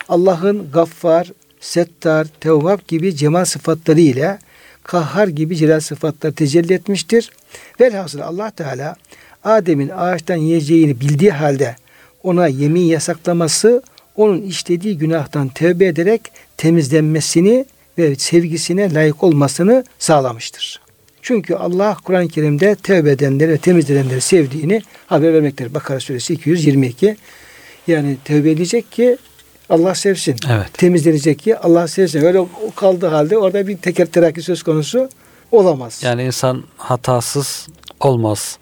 [0.10, 4.39] Allah'ın gaffar, settar, tevvab gibi cemal sıfatları ile
[4.84, 7.31] kahhar gibi celal sıfatları tecelli etmiştir.
[7.79, 8.95] Velhasıl Allah Teala
[9.43, 11.75] Adem'in ağaçtan yiyeceğini bildiği halde
[12.23, 13.84] ona yemin yasaklaması
[14.15, 16.21] onun işlediği günahtan tövbe ederek
[16.58, 17.65] temizlenmesini
[17.97, 20.84] ve sevgisine layık olmasını sağlamıştır.
[21.25, 25.73] Çünkü Allah Kur'an-ı Kerim'de tövbe edenleri ve temizlenenleri sevdiğini haber vermektedir.
[25.73, 27.17] Bakara suresi 222.
[27.88, 29.17] Yani tövbe edecek ki
[29.69, 30.35] Allah sevsin.
[30.49, 30.73] Evet.
[30.73, 32.21] Temizlenecek ki Allah sevsin.
[32.21, 35.09] Öyle o kaldığı halde orada bir teker terakki söz konusu
[35.51, 36.01] olamaz.
[36.03, 37.67] Yani insan hatasız
[37.99, 38.57] olmaz.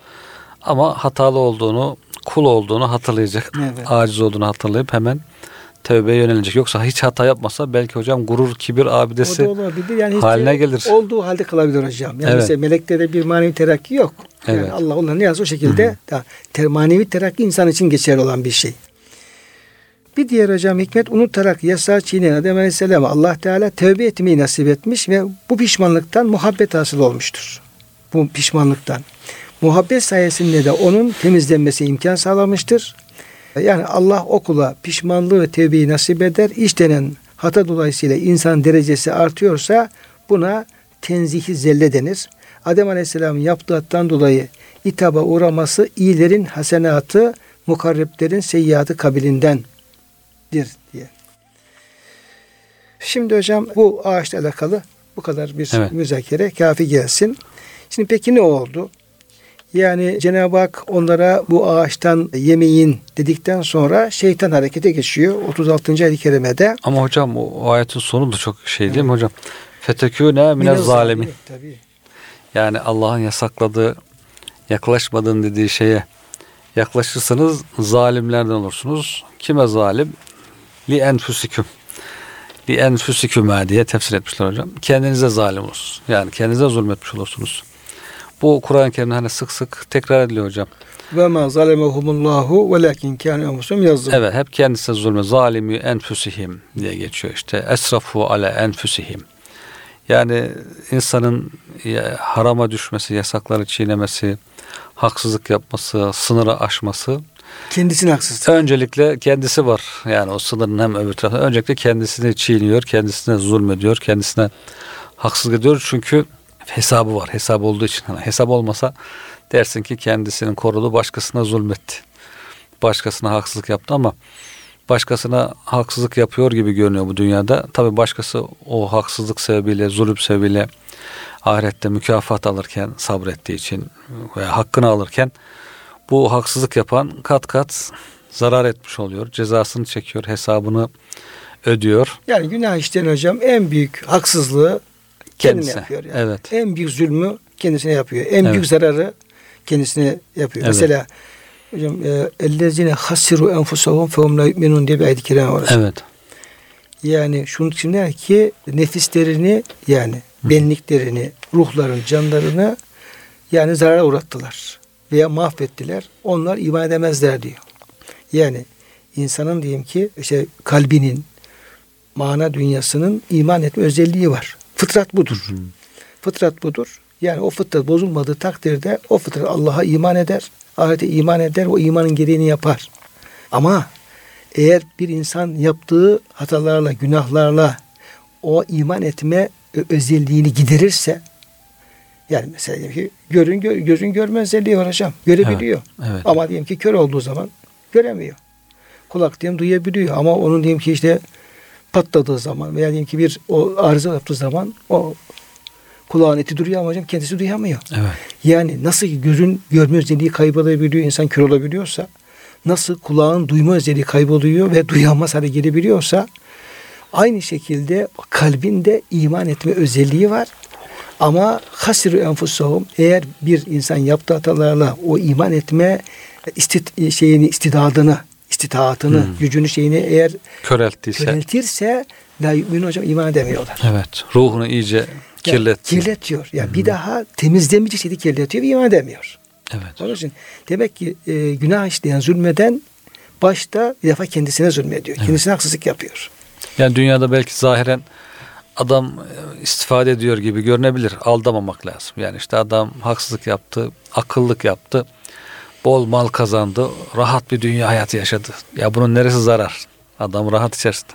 [0.62, 3.52] Ama hatalı olduğunu, kul olduğunu hatırlayacak.
[3.58, 3.86] Evet.
[3.92, 5.20] Aciz olduğunu hatırlayıp hemen
[5.84, 6.56] tövbeye yönelecek.
[6.56, 9.98] Yoksa hiç hata yapmasa belki hocam gurur, kibir abidesi olabilir.
[9.98, 10.86] Yani haline gelir.
[10.92, 12.20] Olduğu halde kalabilir hocam.
[12.20, 12.36] Yani Evet.
[12.42, 14.14] mesela meleklerde bir manevi terakki yok.
[14.48, 14.72] Yani Evet.
[14.74, 18.52] Allah onları ne yazsa o şekilde da, ter, manevi terakki insan için geçerli olan bir
[18.52, 18.74] şey.
[20.18, 25.10] Bir diğer hocam hikmet unutarak yasağı çiğneyen Adem Aleyhisselam'a Allah Teala tövbe etmeyi nasip etmiş
[25.10, 27.62] ve bu pişmanlıktan muhabbet hasıl olmuştur.
[28.14, 29.02] Bu pişmanlıktan.
[29.62, 32.96] Muhabbet sayesinde de onun temizlenmesi imkan sağlamıştır.
[33.62, 36.50] Yani Allah okula pişmanlığı ve tevbeyi nasip eder.
[36.56, 39.90] İşlenen hata dolayısıyla insan derecesi artıyorsa
[40.30, 40.66] buna
[41.02, 42.30] tenzihi zelle denir.
[42.66, 44.48] Adem Aleyhisselam'ın yaptığı hattan dolayı
[44.86, 47.34] itaba uğraması iyilerin hasenatı,
[47.68, 49.66] mukarreplerin seyyiatı kabilindendir
[50.94, 51.10] diye.
[53.00, 54.82] Şimdi hocam bu ağaçla alakalı
[55.18, 55.92] bu kadar bir Evet.
[55.92, 57.38] müzakere kafi gelsin.
[57.90, 58.90] Şimdi peki ne oldu?
[59.74, 65.42] Yani Cenab-ı Hak onlara bu ağaçtan yemeyin dedikten sonra şeytan harekete geçiyor.
[65.50, 65.92] 36.
[65.92, 66.76] ayet-i kerimede.
[66.84, 69.32] Ama hocam o, ayetin sonu da çok şey değil mi hocam?
[69.82, 71.30] Fetekûne mine zalimin.
[71.46, 71.78] Tabii.
[72.56, 73.96] Yani Allah'ın yasakladığı,
[74.70, 76.04] yaklaşmadığın dediği şeye
[76.76, 79.24] yaklaşırsanız zalimlerden olursunuz.
[79.40, 80.14] Kime zalim?
[80.90, 81.66] Li enfusiküm.
[82.70, 84.70] Li enfusiküme diye tefsir etmişler hocam.
[84.82, 86.02] Kendinize zalim olursunuz.
[86.08, 87.64] Yani kendinize zulmetmiş olursunuz.
[88.44, 90.68] Bu Kur'an-ı Kerim'de hani sık sık tekrar ediliyor hocam.
[91.14, 94.14] Ve ma zalemehumullahu velakin kâne enfusum yazdım.
[94.16, 97.66] Evet hep kendisine zulme zalimi enfusihim diye geçiyor işte.
[97.70, 99.24] Esrafu ale enfusihim.
[100.10, 100.52] Yani
[100.92, 101.52] insanın
[102.20, 104.38] harama düşmesi, yasakları çiğnemesi,
[104.96, 107.20] haksızlık yapması, sınırı aşması
[107.70, 108.50] Kendisine haksızlık.
[108.50, 109.82] öncelikle kendisi var.
[110.06, 114.50] Yani o sınırın hem öbür tarafında öncelikle kendisini çiğniyor, kendisine zulmediyor, kendisine
[115.16, 115.86] haksızlık ediyor.
[115.90, 116.26] Çünkü
[116.68, 117.30] hesabı var.
[117.30, 118.04] Hesabı olduğu için.
[118.08, 118.94] Hani hesap olmasa
[119.52, 121.96] dersin ki kendisinin koruduğu başkasına zulmetti.
[122.84, 124.14] Başkasına haksızlık yaptı ama
[124.90, 127.68] başkasına haksızlık yapıyor gibi görünüyor bu dünyada.
[127.74, 130.68] Tabi başkası o haksızlık sebebiyle, zulüm sebebiyle
[131.42, 133.86] ahirette mükafat alırken sabrettiği için
[134.38, 135.32] veya hakkını alırken
[136.10, 137.92] bu haksızlık yapan kat kat
[138.30, 139.32] zarar etmiş oluyor.
[139.32, 140.90] Cezasını çekiyor, hesabını
[141.66, 142.20] ödüyor.
[142.28, 144.80] Yani günah işleyen hocam en büyük haksızlığı
[145.44, 145.78] kendine Kendisi.
[145.78, 146.04] yapıyor.
[146.04, 146.20] Yani.
[146.30, 146.54] Evet.
[146.54, 148.26] En büyük zulmü kendisine yapıyor.
[148.30, 148.54] En Evet.
[148.54, 149.14] büyük zararı
[149.66, 150.66] kendisine yapıyor.
[150.66, 150.76] Evet.
[150.76, 151.06] Mesela
[151.72, 155.70] hocam e, ellezine hasiru enfusahum fehum la yu'minun diye bir ayet-i kerime var.
[155.72, 155.94] Evet.
[157.04, 162.78] Yani şunu düşünler ki nefislerini yani benliklerini, ruhların, canlarını
[163.52, 164.80] yani zarara uğrattılar
[165.12, 166.10] veya mahvettiler.
[166.24, 167.58] Onlar iman edemezler diyor.
[168.34, 168.66] Yani
[169.16, 171.24] insanın diyeyim ki işte kalbinin,
[172.16, 174.58] mana dünyasının iman etme özelliği var.
[174.84, 175.46] Fıtrat budur.
[175.50, 175.56] Hı.
[176.22, 177.02] Fıtrat budur.
[177.22, 182.16] Yani o fıtrat bozulmadığı takdirde o fıtrat Allah'a iman eder, ahirete iman eder, o imanın
[182.16, 182.90] gereğini yapar.
[183.52, 183.90] Ama
[184.56, 187.78] eğer bir insan yaptığı hatalarla, günahlarla
[188.42, 189.50] o iman etme
[189.90, 191.22] özelliğini giderirse
[192.30, 195.14] yani mesela diyelim ki görün gö, gözün görme özelliği var hocam.
[195.26, 195.82] Görebiliyor.
[196.00, 196.22] Evet, evet.
[196.26, 197.50] Ama diyelim ki kör olduğu zaman
[197.92, 198.36] göremiyor.
[199.10, 201.20] Kulak diyelim duyabiliyor ama onun diyelim ki işte
[201.94, 205.14] patladığı zaman veya diyelim ki bir o arıza yaptığı zaman o
[206.10, 207.80] kulağın eti duruyor ama hocam kendisi duyamıyor.
[207.94, 208.12] Evet.
[208.44, 212.08] Yani nasıl ki gözün görme özelliği kaybolabiliyor, insan kör olabiliyorsa
[212.66, 216.28] nasıl kulağın duyma özelliği kayboluyor ve duyamaz hale gelebiliyorsa
[217.14, 220.48] aynı şekilde kalbin de iman etme özelliği var.
[221.20, 226.02] Ama hasiru enfusahum eğer bir insan yaptığı hatalarla o iman etme
[226.56, 228.18] istit şeyini istidadını
[228.54, 229.38] istitaatını, hmm.
[229.40, 230.32] gücünü şeyini eğer
[230.64, 232.06] köreltirse, köreltirse
[232.42, 233.80] la yu'minu hocam iman edemiyorlar.
[233.92, 234.24] Evet.
[234.36, 235.06] Ruhunu iyice
[235.44, 235.78] kirletiyor.
[235.78, 236.50] Yani kirletiyor.
[236.54, 236.74] Yani hmm.
[236.74, 239.40] bir daha temizlemeyecek şeyi kirletiyor ve iman edemiyor.
[239.74, 240.02] Evet.
[240.02, 240.32] Onun için
[240.70, 242.82] demek ki e, günah işleyen zulmeden
[243.42, 245.18] başta bir defa kendisine zulmediyor.
[245.18, 245.28] Evet.
[245.28, 246.30] Kendisine haksızlık yapıyor.
[246.78, 248.02] Yani dünyada belki zahiren
[248.76, 251.14] adam e, istifade ediyor gibi görünebilir.
[251.22, 252.14] Aldamamak lazım.
[252.18, 255.06] Yani işte adam haksızlık yaptı, akıllık yaptı
[255.86, 258.50] bol mal kazandı, rahat bir dünya hayatı yaşadı.
[258.78, 259.86] Ya bunun neresi zarar?
[260.20, 261.14] Adam rahat içerisinde.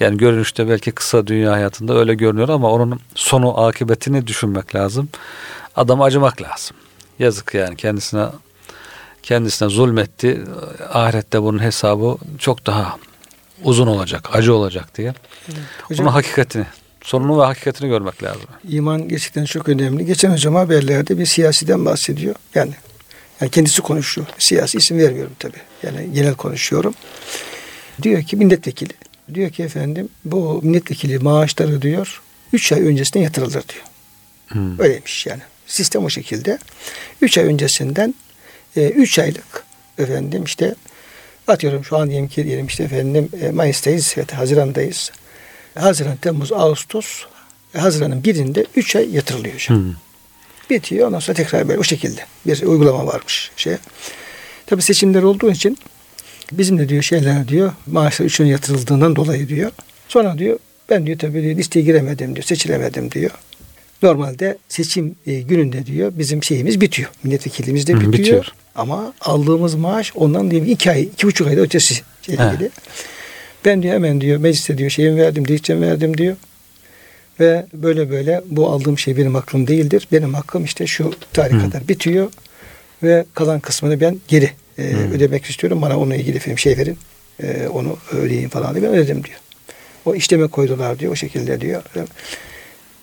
[0.00, 5.08] Yani görünüşte belki kısa dünya hayatında öyle görünüyor ama onun sonu akıbetini düşünmek lazım.
[5.76, 6.76] Adam acımak lazım.
[7.18, 8.26] Yazık yani kendisine
[9.22, 10.44] kendisine zulmetti.
[10.92, 12.98] Ahirette bunun hesabı çok daha
[13.64, 15.14] uzun olacak, acı olacak diye.
[15.48, 15.58] Evet.
[15.82, 16.66] Hocam, Bunun hakikatini,
[17.02, 18.42] sonunu ve hakikatini görmek lazım.
[18.68, 20.06] İman gerçekten çok önemli.
[20.06, 22.34] Geçen hocam haberlerde bir siyasiden bahsediyor.
[22.54, 22.72] Yani
[23.40, 24.26] yani kendisi konuşuyor.
[24.38, 25.56] Siyasi isim vermiyorum tabi.
[25.82, 26.94] Yani genel konuşuyorum.
[28.02, 28.92] Diyor ki milletvekili.
[29.34, 32.22] Diyor ki efendim bu milletvekili maaşları diyor
[32.52, 33.84] 3 ay öncesinden yatırılır diyor.
[34.48, 34.80] Hmm.
[34.80, 35.42] Öyleymiş yani.
[35.66, 36.58] Sistem o şekilde.
[37.20, 38.14] 3 ay öncesinden
[38.76, 39.64] 3 e, aylık
[39.98, 40.74] efendim işte
[41.48, 45.10] atıyorum şu an diyelim ki diyelim işte efendim e, Mayıs'tayız evet Haziran'dayız.
[45.74, 47.24] Haziran, Temmuz, Ağustos
[47.76, 49.78] Haziran'ın birinde 3 ay yatırılıyor hocam.
[49.78, 49.94] Hmm.
[50.70, 53.74] Bitiyor ondan sonra tekrar böyle o şekilde bir uygulama varmış şey.
[54.66, 55.78] Tabi seçimler olduğu için
[56.52, 59.70] bizim de diyor şeyler diyor maaşlar üçüne yatırıldığından dolayı diyor.
[60.08, 60.58] Sonra diyor
[60.90, 63.30] ben diyor tabii diyor, listeye giremedim diyor seçilemedim diyor.
[64.02, 67.10] Normalde seçim e, gününde diyor bizim şeyimiz bitiyor.
[67.24, 68.12] Milletvekilliğimiz de bitiyor.
[68.12, 68.46] bitiyor.
[68.74, 72.70] Ama aldığımız maaş ondan diyor iki ay, iki buçuk ayda ötesi ilgili.
[73.64, 76.36] Ben diyor hemen diyor mecliste diyor şeyimi verdim, dilekçemi verdim diyor.
[77.40, 80.08] Ve böyle böyle bu aldığım şey benim hakkım değildir.
[80.12, 81.60] Benim hakkım işte şu tarih hmm.
[81.60, 82.32] kadar bitiyor.
[83.02, 85.12] Ve kalan kısmını ben geri e, hmm.
[85.12, 85.82] ödemek istiyorum.
[85.82, 86.98] Bana onunla ilgili film şey verin.
[87.42, 89.38] E, onu ödeyin falan diye ben ödedim diyor.
[90.04, 91.12] O işleme koydular diyor.
[91.12, 91.82] O şekilde diyor.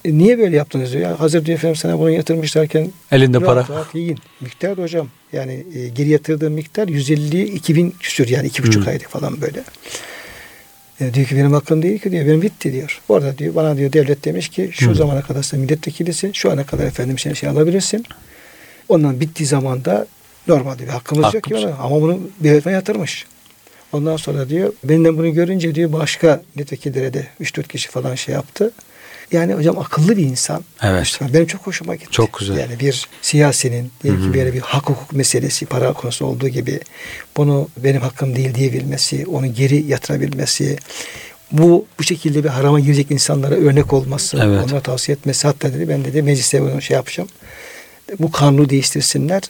[0.06, 1.04] E, niye böyle yaptınız diyor.
[1.04, 3.76] Ya, hazır diyor efendim sana bunu yatırmışlarken elinde rahat, para.
[3.76, 4.18] Rahat yiyin.
[4.42, 5.08] Miktar hocam.
[5.34, 8.90] Yani e, geri yatırdığım miktar 150 2000 küsür yani iki buçuk hmm.
[8.90, 9.64] aylık falan böyle.
[11.02, 12.26] E, diyor ki benim hakkım değil ki diyor.
[12.26, 13.02] Benim bitti diyor.
[13.10, 14.96] Orada diyor bana diyor devlet demiş ki şu Hı.
[14.96, 16.32] zamana kadar sen milletvekilisin.
[16.32, 18.06] Şu ana kadar efendim sen şey alabilirsin.
[18.90, 20.08] Ondan bittiği zaman da
[20.48, 21.62] normalde bir hakkımız Hakkımız.
[21.64, 23.26] yok ki ama bunu devletine yatırmış.
[23.94, 28.72] Ondan sonra diyor benden bunu görünce diyor başka milletvekillere de 3-4 kişi falan şey yaptı.
[29.32, 30.64] Yani hocam akıllı bir insan.
[30.82, 31.06] Evet.
[31.06, 32.12] İşte benim çok hoşuma gitti.
[32.12, 32.58] Çok güzel.
[32.58, 36.80] Yani bir siyasinin diyelim ki böyle bir hak hukuk meselesi para konusu olduğu gibi
[37.38, 40.78] bunu benim hakkım değil diyebilmesi, onu geri yatırabilmesi,
[41.52, 44.64] bu bu şekilde bir harama girecek insanlara örnek olması, evet.
[44.66, 45.48] onlara tavsiye etmesi.
[45.48, 47.30] Hatta dedi ben dedi mecliste bunu şey yapacağım.
[48.20, 49.44] Bu kanunu değiştirsinler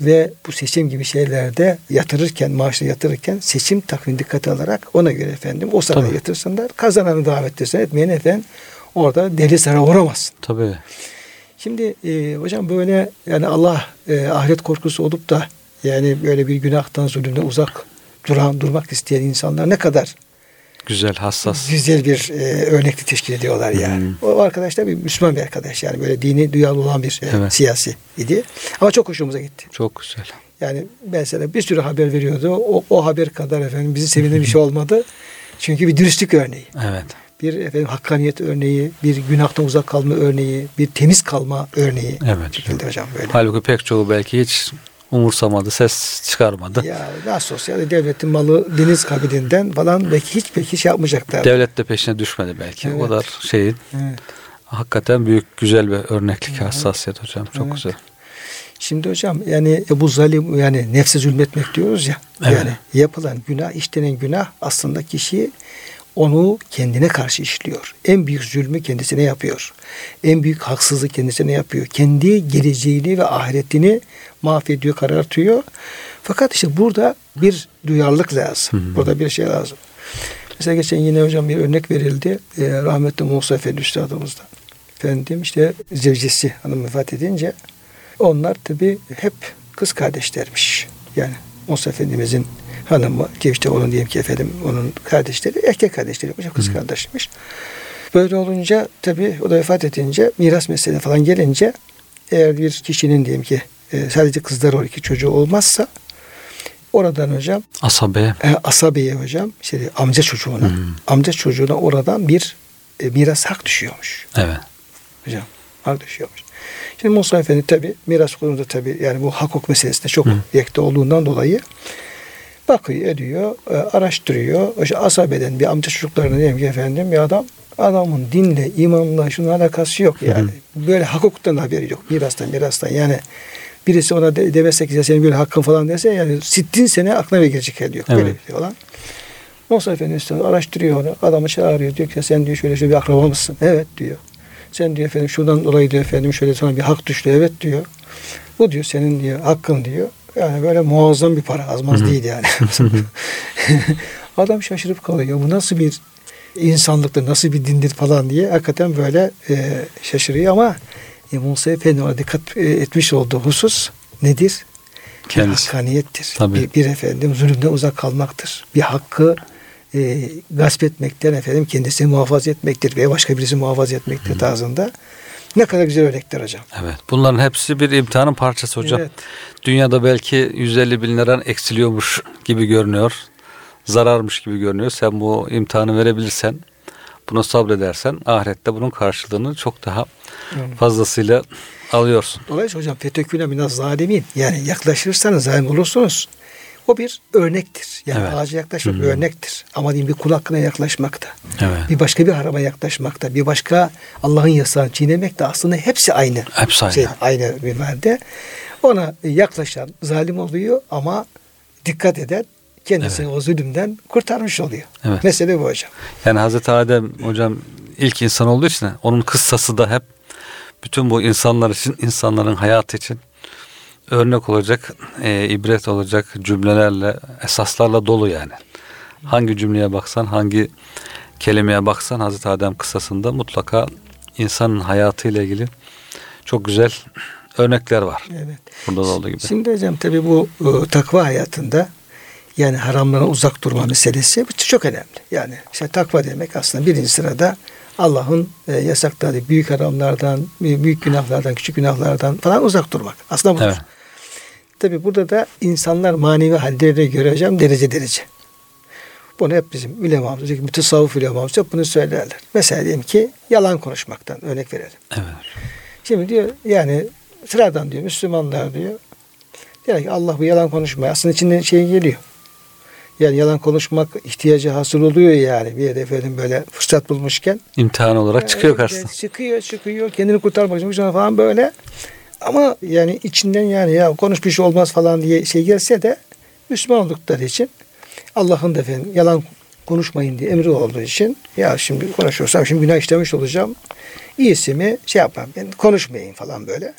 [0.00, 5.68] ve bu seçim gibi şeylerde yatırırken, maaşla yatırırken seçim takvimini dikkate alarak ona göre efendim
[5.72, 6.68] o sırada yatırsınlar.
[6.76, 8.44] Kazananı davet etsin, etmeyen efendim
[8.94, 10.34] orada deli sana uğramazsın.
[10.42, 10.74] Tabii.
[11.58, 15.48] Şimdi e, hocam böyle yani Allah e, ahiret korkusu olup da
[15.84, 17.86] yani böyle bir günahtan zulümden uzak
[18.26, 20.14] duran durmak isteyen insanlar ne kadar
[20.86, 24.04] güzel hassas güzel bir e, örnekli teşkil ediyorlar yani.
[24.04, 24.28] Hmm.
[24.28, 27.52] O arkadaş da bir Müslüman bir arkadaş yani böyle dini duyarlı olan bir e, evet.
[27.52, 28.42] siyasi idi.
[28.80, 29.66] Ama çok hoşumuza gitti.
[29.72, 30.26] Çok güzel.
[30.60, 32.50] Yani mesela bir sürü haber veriyordu.
[32.50, 35.04] O, o haber kadar efendim bizi sevindiren bir şey olmadı.
[35.58, 36.66] Çünkü bir dürüstlük örneği.
[36.84, 42.18] Evet bir efendim hakkaniyet örneği, bir günahtan uzak kalma örneği, bir temiz kalma örneği.
[42.26, 42.54] Evet.
[42.54, 43.32] Şekilde hocam böyle.
[43.32, 44.72] Halbuki pek çoğu belki hiç
[45.10, 46.86] umursamadı, ses çıkarmadı.
[46.86, 51.44] Ya nasıl olsa yani devletin malı deniz kabilinden falan belki hiç pek hiç yapmayacaklar.
[51.44, 52.88] Devlet de peşine düşmedi belki.
[52.88, 53.00] Evet.
[53.00, 53.76] O kadar şeyin.
[53.94, 54.18] Evet.
[54.64, 57.46] Hakikaten büyük, güzel bir örneklik, hassasiyet hocam.
[57.46, 57.74] Çok Evet.
[57.74, 57.92] güzel.
[58.78, 62.16] Şimdi hocam yani bu zalim yani nefse zulmetmek diyoruz ya.
[62.44, 62.58] Evet.
[62.58, 65.50] Yani yapılan günah, işlenen günah aslında kişi
[66.16, 67.94] onu kendine karşı işliyor.
[68.04, 69.72] En büyük zulmü kendisine yapıyor.
[70.24, 71.86] En büyük haksızlığı kendisine yapıyor.
[71.86, 74.00] Kendi geleceğini ve ahiretini
[74.42, 75.62] mahvediyor, karartıyor.
[76.22, 78.80] Fakat işte burada bir duyarlılık lazım.
[78.80, 78.96] Hı hı.
[78.96, 79.78] Burada bir şey lazım.
[80.58, 82.38] Mesela geçen yine hocam bir örnek verildi.
[82.58, 84.46] Ee, rahmetli Musa Efendi Üstadımızdan.
[84.96, 87.52] Efendim işte zevcesi hanım vefat edince
[88.18, 89.32] onlar tabi hep
[89.76, 90.88] kız kardeşlermiş.
[91.16, 91.34] Yani
[91.68, 92.46] Musa Efendimizin
[92.88, 97.30] hanımı ki işte onun diyelim ki efendim onun kardeşleri erkek kardeşleriymiş, kız kardeşmiş.
[98.14, 101.72] Böyle olunca tabi o da vefat edince miras meselesi falan gelince
[102.30, 105.86] eğer bir kişinin diyelim ki e, sadece kızları o iki çocuğu olmazsa
[106.92, 108.20] oradan hocam Asabe.
[108.20, 110.76] e, asabiye hocam işte amca çocuğuna Hmm.
[111.06, 112.56] amca çocuğuna oradan bir
[113.00, 114.56] e, miras hak düşüyormuş Evet.
[115.24, 115.42] hocam.
[115.82, 116.42] Hak düşüyormuş.
[117.00, 121.26] Şimdi Musa Efendi tabi miras konusunda tabi yani bu hak hukuk meselesinde çok yekte olduğundan
[121.26, 121.60] dolayı
[122.68, 124.68] bakıyor ediyor e, araştırıyor.
[124.82, 127.46] İşte asabeden bir amca çocuklarına diyelim ki efendim bir adam
[127.78, 130.50] adamın dinle imanla şunun alakası yok yani.
[130.76, 132.10] Böyle hak hukuktan da haberi yok.
[132.10, 133.18] Mirastan mirastan yani
[133.86, 137.46] birisi ona de, demese ki senin böyle hakkın falan dese yani sittin sene aklına bir
[137.46, 137.80] gelecek.
[137.80, 138.34] Böyle Evet.
[138.40, 138.74] bir şey falan.
[139.70, 141.16] Musa Efendi araştırıyor onu.
[141.22, 141.96] Adamı çağırıyor.
[141.96, 143.56] Diyor ki sen diyor şöyle şöyle bir akraba mısın?
[143.62, 144.16] Evet diyor.
[144.72, 147.30] Sen diyor efendim şuradan dolayı diyor efendim şöyle sana bir hak düştü.
[147.30, 147.84] Evet diyor.
[148.58, 150.08] Bu diyor senin diyor hakkın diyor.
[150.36, 151.68] Yani böyle muazzam bir para.
[151.68, 152.10] Az maz Hı hı.
[152.10, 152.46] değil yani.
[154.36, 155.40] Adam şaşırıp kalıyor.
[155.40, 156.00] Bu nasıl bir
[156.56, 160.76] insanlıktır, nasıl bir dindir falan diye hakikaten böyle e, şaşırıyor ama
[161.32, 163.90] e, Musa Efendi ona dikkat e, etmiş olduğu husus
[164.22, 164.64] nedir?
[165.24, 165.64] Bir Kendisi.
[165.64, 166.34] hakkaniyettir.
[166.38, 166.54] Tabii.
[166.54, 168.64] Bir, bir efendim zulümden uzak kalmaktır.
[168.74, 169.36] Bir hakkı
[169.94, 174.90] e, gasp etmekten efendim kendisini muhafaza etmektir veya başka birisi muhafaza etmektir tarzında.
[175.56, 176.62] Ne kadar güzel örnekler hocam.
[176.82, 176.94] Evet.
[177.10, 179.00] Bunların hepsi bir imtihanın parçası hocam.
[179.00, 179.10] Evet.
[179.62, 183.12] Dünyada belki 150 bin liran eksiliyormuş gibi görünüyor.
[183.84, 184.90] Zararmış gibi görünüyor.
[184.90, 186.60] Sen bu imtihanı verebilirsen,
[187.30, 190.04] buna sabredersen ahirette bunun karşılığını çok daha
[190.56, 190.76] Evet.
[190.78, 191.42] fazlasıyla
[191.92, 192.42] alıyorsun.
[192.48, 196.28] Dolayısıyla hocam feteküne minaz zalimin yani yaklaşırsanız zalim olursunuz.
[196.88, 198.02] O bir örnektir.
[198.06, 198.34] Yani Evet.
[198.34, 199.08] ağaca yaklaşmak Hı bir hı.
[199.10, 199.64] örnektir.
[199.74, 201.28] Ama diyeyim bir kul hakkına yaklaşmakta.
[201.60, 201.78] Evet.
[201.90, 203.34] Bir başka bir harama yaklaşmakta.
[203.34, 203.90] Bir başka
[204.22, 206.44] Allah'ın yasağını çiğnemek de aslında hepsi aynı.
[206.52, 206.94] Hepsi aynı.
[206.94, 208.18] Şey, aynı minvalde.
[208.82, 211.26] Ona yaklaşan zalim oluyor ama
[211.84, 212.44] dikkat eden
[212.84, 214.82] kendisini o zulümden kurtarmış oluyor.
[215.04, 215.24] Evet.
[215.24, 215.90] Mesele bu hocam.
[216.24, 217.58] Yani Hazreti Adem hocam
[217.98, 220.02] ilk insan olduğu için onun kıssası da hep
[220.84, 223.18] bütün bu insanlar için, insanların hayatı için
[224.10, 228.52] örnek olacak, e, ibret olacak cümlelerle, esaslarla dolu yani.
[229.24, 230.70] Hangi cümleye baksan, hangi
[231.40, 233.86] kelimeye baksan Hazreti Adem kıssasında mutlaka
[234.38, 235.66] insanın hayatıyla ilgili
[236.44, 236.92] çok güzel
[237.58, 238.22] örnekler var.
[238.32, 238.58] Evet.
[238.88, 239.40] Burada da olduğu gibi.
[239.40, 241.88] Şimdi hocam tabi bu e, takva hayatında
[242.56, 245.06] yani haramlara uzak durma meselesi çok önemli.
[245.30, 247.56] Yani işte takva demek aslında birinci sırada
[247.98, 253.16] Allah'ın e, yasakladığı büyük haramlardan, büyük günahlardan, küçük günahlardan falan uzak durmak.
[253.30, 253.64] Aslında budur.
[253.64, 253.76] Evet.
[254.78, 258.22] Tabi burada da insanlar manevi hallerine göre hocam derece derece.
[259.40, 262.38] Bunu hep bizim ulemamız, mütesavvıf ulemamız hep bunu söylerler.
[262.54, 264.98] Mesela diyelim ki yalan konuşmaktan örnek verelim.
[265.10, 265.24] Evet.
[266.04, 267.04] Şimdi diyor yani
[267.46, 268.98] sıradan diyor Müslümanlar diyor.
[269.86, 272.16] Diyor ki Allah bu yalan konuşmaya aslında içinden şey geliyor.
[273.22, 277.60] Yani yalan konuşmak ihtiyacı hasıl oluyor yani bir yerde efendim böyle fırsat bulmuşken.
[277.76, 279.12] İmtihan olarak çıkıyor karşısına.
[279.12, 281.72] Çıkıyor çıkıyor kendini kurtarmak için falan böyle.
[282.40, 286.16] Ama yani içinden yani ya konuş bir şey olmaz falan diye şey gelse de
[286.70, 287.70] Müslüman oldukları için
[288.34, 289.42] Allah'ın da efendim yalan
[289.86, 293.74] konuşmayın diye emri olduğu için ya şimdi konuşursam şimdi günah işlemiş olacağım.
[294.38, 296.92] İyisi mi şey yapmam yani konuşmayayım falan böyle.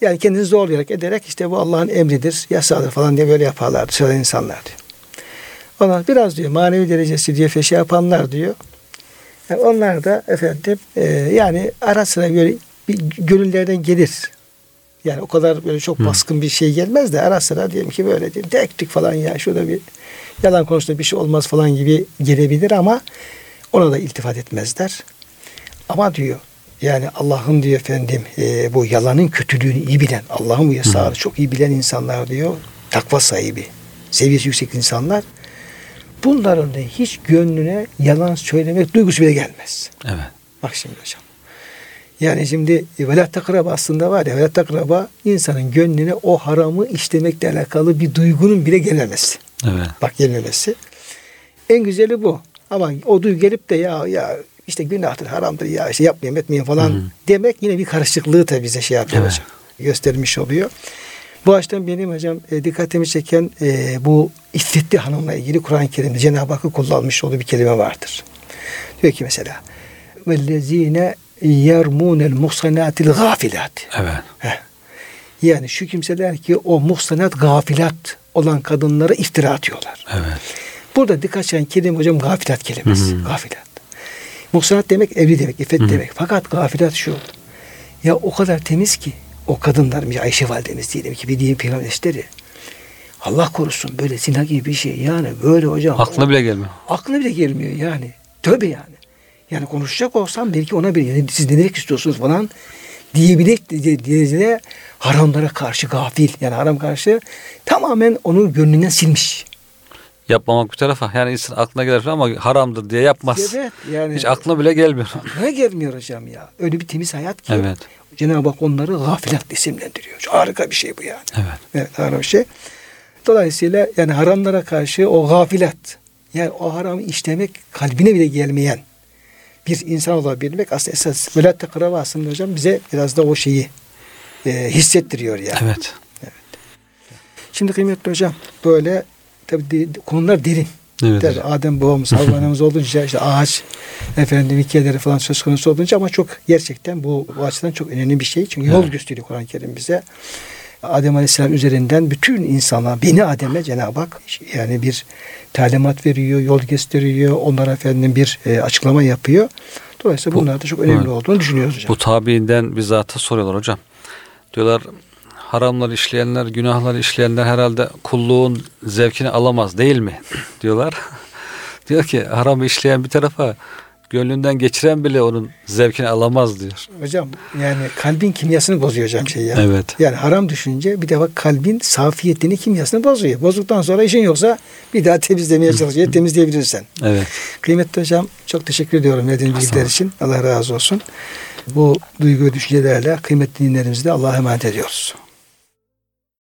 [0.00, 4.62] Yani kendini zorlayarak ederek işte bu Allah'ın emridir, yasağıdır falan diye böyle yaparlar sıradan insanlar
[5.84, 8.54] Ona biraz diyor manevi derecesi diye şey yapanlar diyor.
[9.50, 12.54] Yani onlar da efendim e, yani ara sıra böyle
[12.88, 14.30] bir gönüllerden gelir.
[15.04, 18.34] Yani o kadar böyle çok baskın bir şey gelmez de ara sıra diyelim ki böyle
[18.34, 19.80] diye dektik falan ya şurada bir
[20.42, 23.00] yalan konusunda bir şey olmaz falan gibi gelebilir ama
[23.72, 25.04] ona da iltifat etmezler.
[25.88, 26.40] Ama diyor
[26.82, 31.52] yani Allah'ın diyor efendim e, bu yalanın kötülüğünü iyi bilen, Allah'ın bu yasağını çok iyi
[31.52, 32.54] bilen insanlar diyor.
[32.90, 33.66] Takva sahibi,
[34.10, 35.24] seviyesi yüksek insanlar.
[36.24, 39.90] Bunların da hiç gönlüne yalan söylemek duygusu bile gelmez.
[40.04, 40.24] Evet.
[40.62, 41.22] Bak şimdi hocam.
[42.20, 47.50] Yani şimdi e, velat takraba aslında var ya velat takraba insanın gönlüne o haramı işlemekle
[47.50, 49.38] alakalı bir duygunun bile gelmemesi.
[49.64, 49.86] Evet.
[50.02, 50.74] Bak gelmemesi.
[51.70, 52.40] En güzeli bu.
[52.70, 56.90] Ama o duygu gelip de ya ya işte günahtır, haramdır ya işte yapmayayım etmeyeyim falan
[56.90, 57.02] Hı hı.
[57.28, 59.32] demek yine bir karışıklığı tabii bize şey yapıyor Evet.
[59.32, 59.46] hocam.
[59.78, 60.70] Göstermiş oluyor.
[61.46, 66.52] Bu açıdan benim hocam e, dikkatimi çeken e, bu iffetli hanımla ilgili Kur'an-ı Kerim'de Cenab-ı
[66.52, 68.24] Hakk'ın kullanmış olduğu bir kelime vardır.
[69.02, 69.56] Diyor ki mesela
[70.26, 73.72] vellezine yermunel muhsanatil gafilat.
[73.98, 74.22] Evet.
[74.38, 74.60] Heh.
[75.42, 80.04] Yani şu kimseler ki o muhsanat gafilat olan kadınlara iftira atıyorlar.
[80.12, 80.40] Evet.
[80.96, 83.12] Burada dikkat çeken kelime hocam gafilat kelimesi.
[83.12, 83.24] Hı-hı.
[83.24, 83.64] Gafilat.
[84.52, 86.10] Muhsanat demek evli demek, iffet demek.
[86.14, 87.16] Fakat gafilat şu.
[88.04, 89.12] Ya o kadar temiz ki
[89.46, 92.24] o kadınlar bir Ayşe validemiz diyelim ki bir diyelim peygamber eşleri.
[93.20, 96.00] Allah korusun böyle zina gibi bir şey yani böyle hocam.
[96.00, 96.68] Aklına bile gelmiyor.
[96.88, 98.10] Aklına bile gelmiyor yani.
[98.42, 98.94] Tövbe yani.
[99.50, 102.50] Yani konuşacak olsam belki ona bir yani siz ne demek istiyorsunuz falan
[103.14, 103.58] diyebilir
[104.04, 104.60] derecede
[104.98, 107.20] haramlara karşı gafil yani haram karşı
[107.64, 109.44] tamamen onun gönlünden silmiş.
[110.28, 111.12] Yapmamak bir tarafa.
[111.14, 113.54] Yani insan aklına gelir ama haramdır diye yapmaz.
[113.54, 115.08] Evet yani Hiç aklına bile gelmiyor.
[115.40, 116.50] ne gelmiyor hocam ya.
[116.58, 117.52] Öyle bir temiz hayat ki.
[117.52, 117.78] Evet.
[118.16, 120.24] Cenab-ı Hak onları gafilat isimlendiriyor.
[120.28, 121.20] Harika bir şey bu yani.
[121.34, 121.58] Evet.
[121.74, 122.44] Evet harika bir şey.
[123.26, 125.98] Dolayısıyla yani haramlara karşı o gafilat
[126.34, 128.78] yani o haramı işlemek kalbine bile gelmeyen
[129.66, 133.68] bir insan olabilmek aslında esas velat takrava aslında hocam bize biraz da o şeyi
[134.46, 135.58] e, hissettiriyor yani.
[135.62, 135.94] Evet.
[137.52, 138.34] Şimdi kıymetli hocam
[138.64, 139.02] böyle
[139.46, 140.66] tabii konular derin.
[141.04, 141.22] Evet.
[141.22, 143.62] Tabii Adem babamız, Havva anamız olunca işte ağaç
[144.16, 148.24] efendim hikayeleri falan söz konusu olunca ama çok gerçekten bu, bu açıdan çok önemli bir
[148.24, 148.46] şey.
[148.46, 148.92] Çünkü yol Evet.
[148.92, 150.02] gösteriyor Kur'an-ı Kerim bize.
[150.82, 154.20] Adem Aleyhisselam üzerinden bütün insana, beni Adem'e Cenab-ı Hak
[154.56, 155.04] yani bir
[155.52, 159.48] talimat veriyor, yol gösteriyor, onlara efendim bir e, açıklama yapıyor.
[160.04, 161.08] Dolayısıyla Bu- bunlar da çok önemli evet.
[161.08, 161.88] olduğunu düşünüyoruz hocam.
[161.88, 163.78] Bu tabiinden bizzata soruyorlar hocam.
[164.54, 164.82] Diyorlar
[165.54, 170.20] haramlar işleyenler, günahlar işleyenler herhalde kulluğun zevkini alamaz değil mi?
[170.60, 170.94] diyorlar.
[171.88, 173.56] diyor ki haram işleyen bir tarafa
[174.10, 176.86] gönlünden geçiren bile onun zevkini alamaz diyor.
[177.00, 177.28] Hocam
[177.60, 179.56] yani kalbin kimyasını bozuyor hocam şey ya.
[179.60, 179.96] Evet.
[179.98, 183.40] Yani haram düşünce bir defa kalbin safiyetini, kimyasını bozuyor.
[183.40, 184.58] Bozduktan sonra işin yoksa
[184.94, 186.12] bir daha temizlemeye çalışıyor.
[186.12, 186.84] temizleyebilirsen.
[187.02, 187.26] Evet.
[187.60, 190.12] Kıymetli hocam çok teşekkür ediyorum verdiğiniz bilgiler için.
[190.20, 191.00] Allah razı olsun.
[191.74, 195.14] Bu duygu ve düşüncelerle kıymetli dinlerimizi de Allah'a emanet ediyoruz.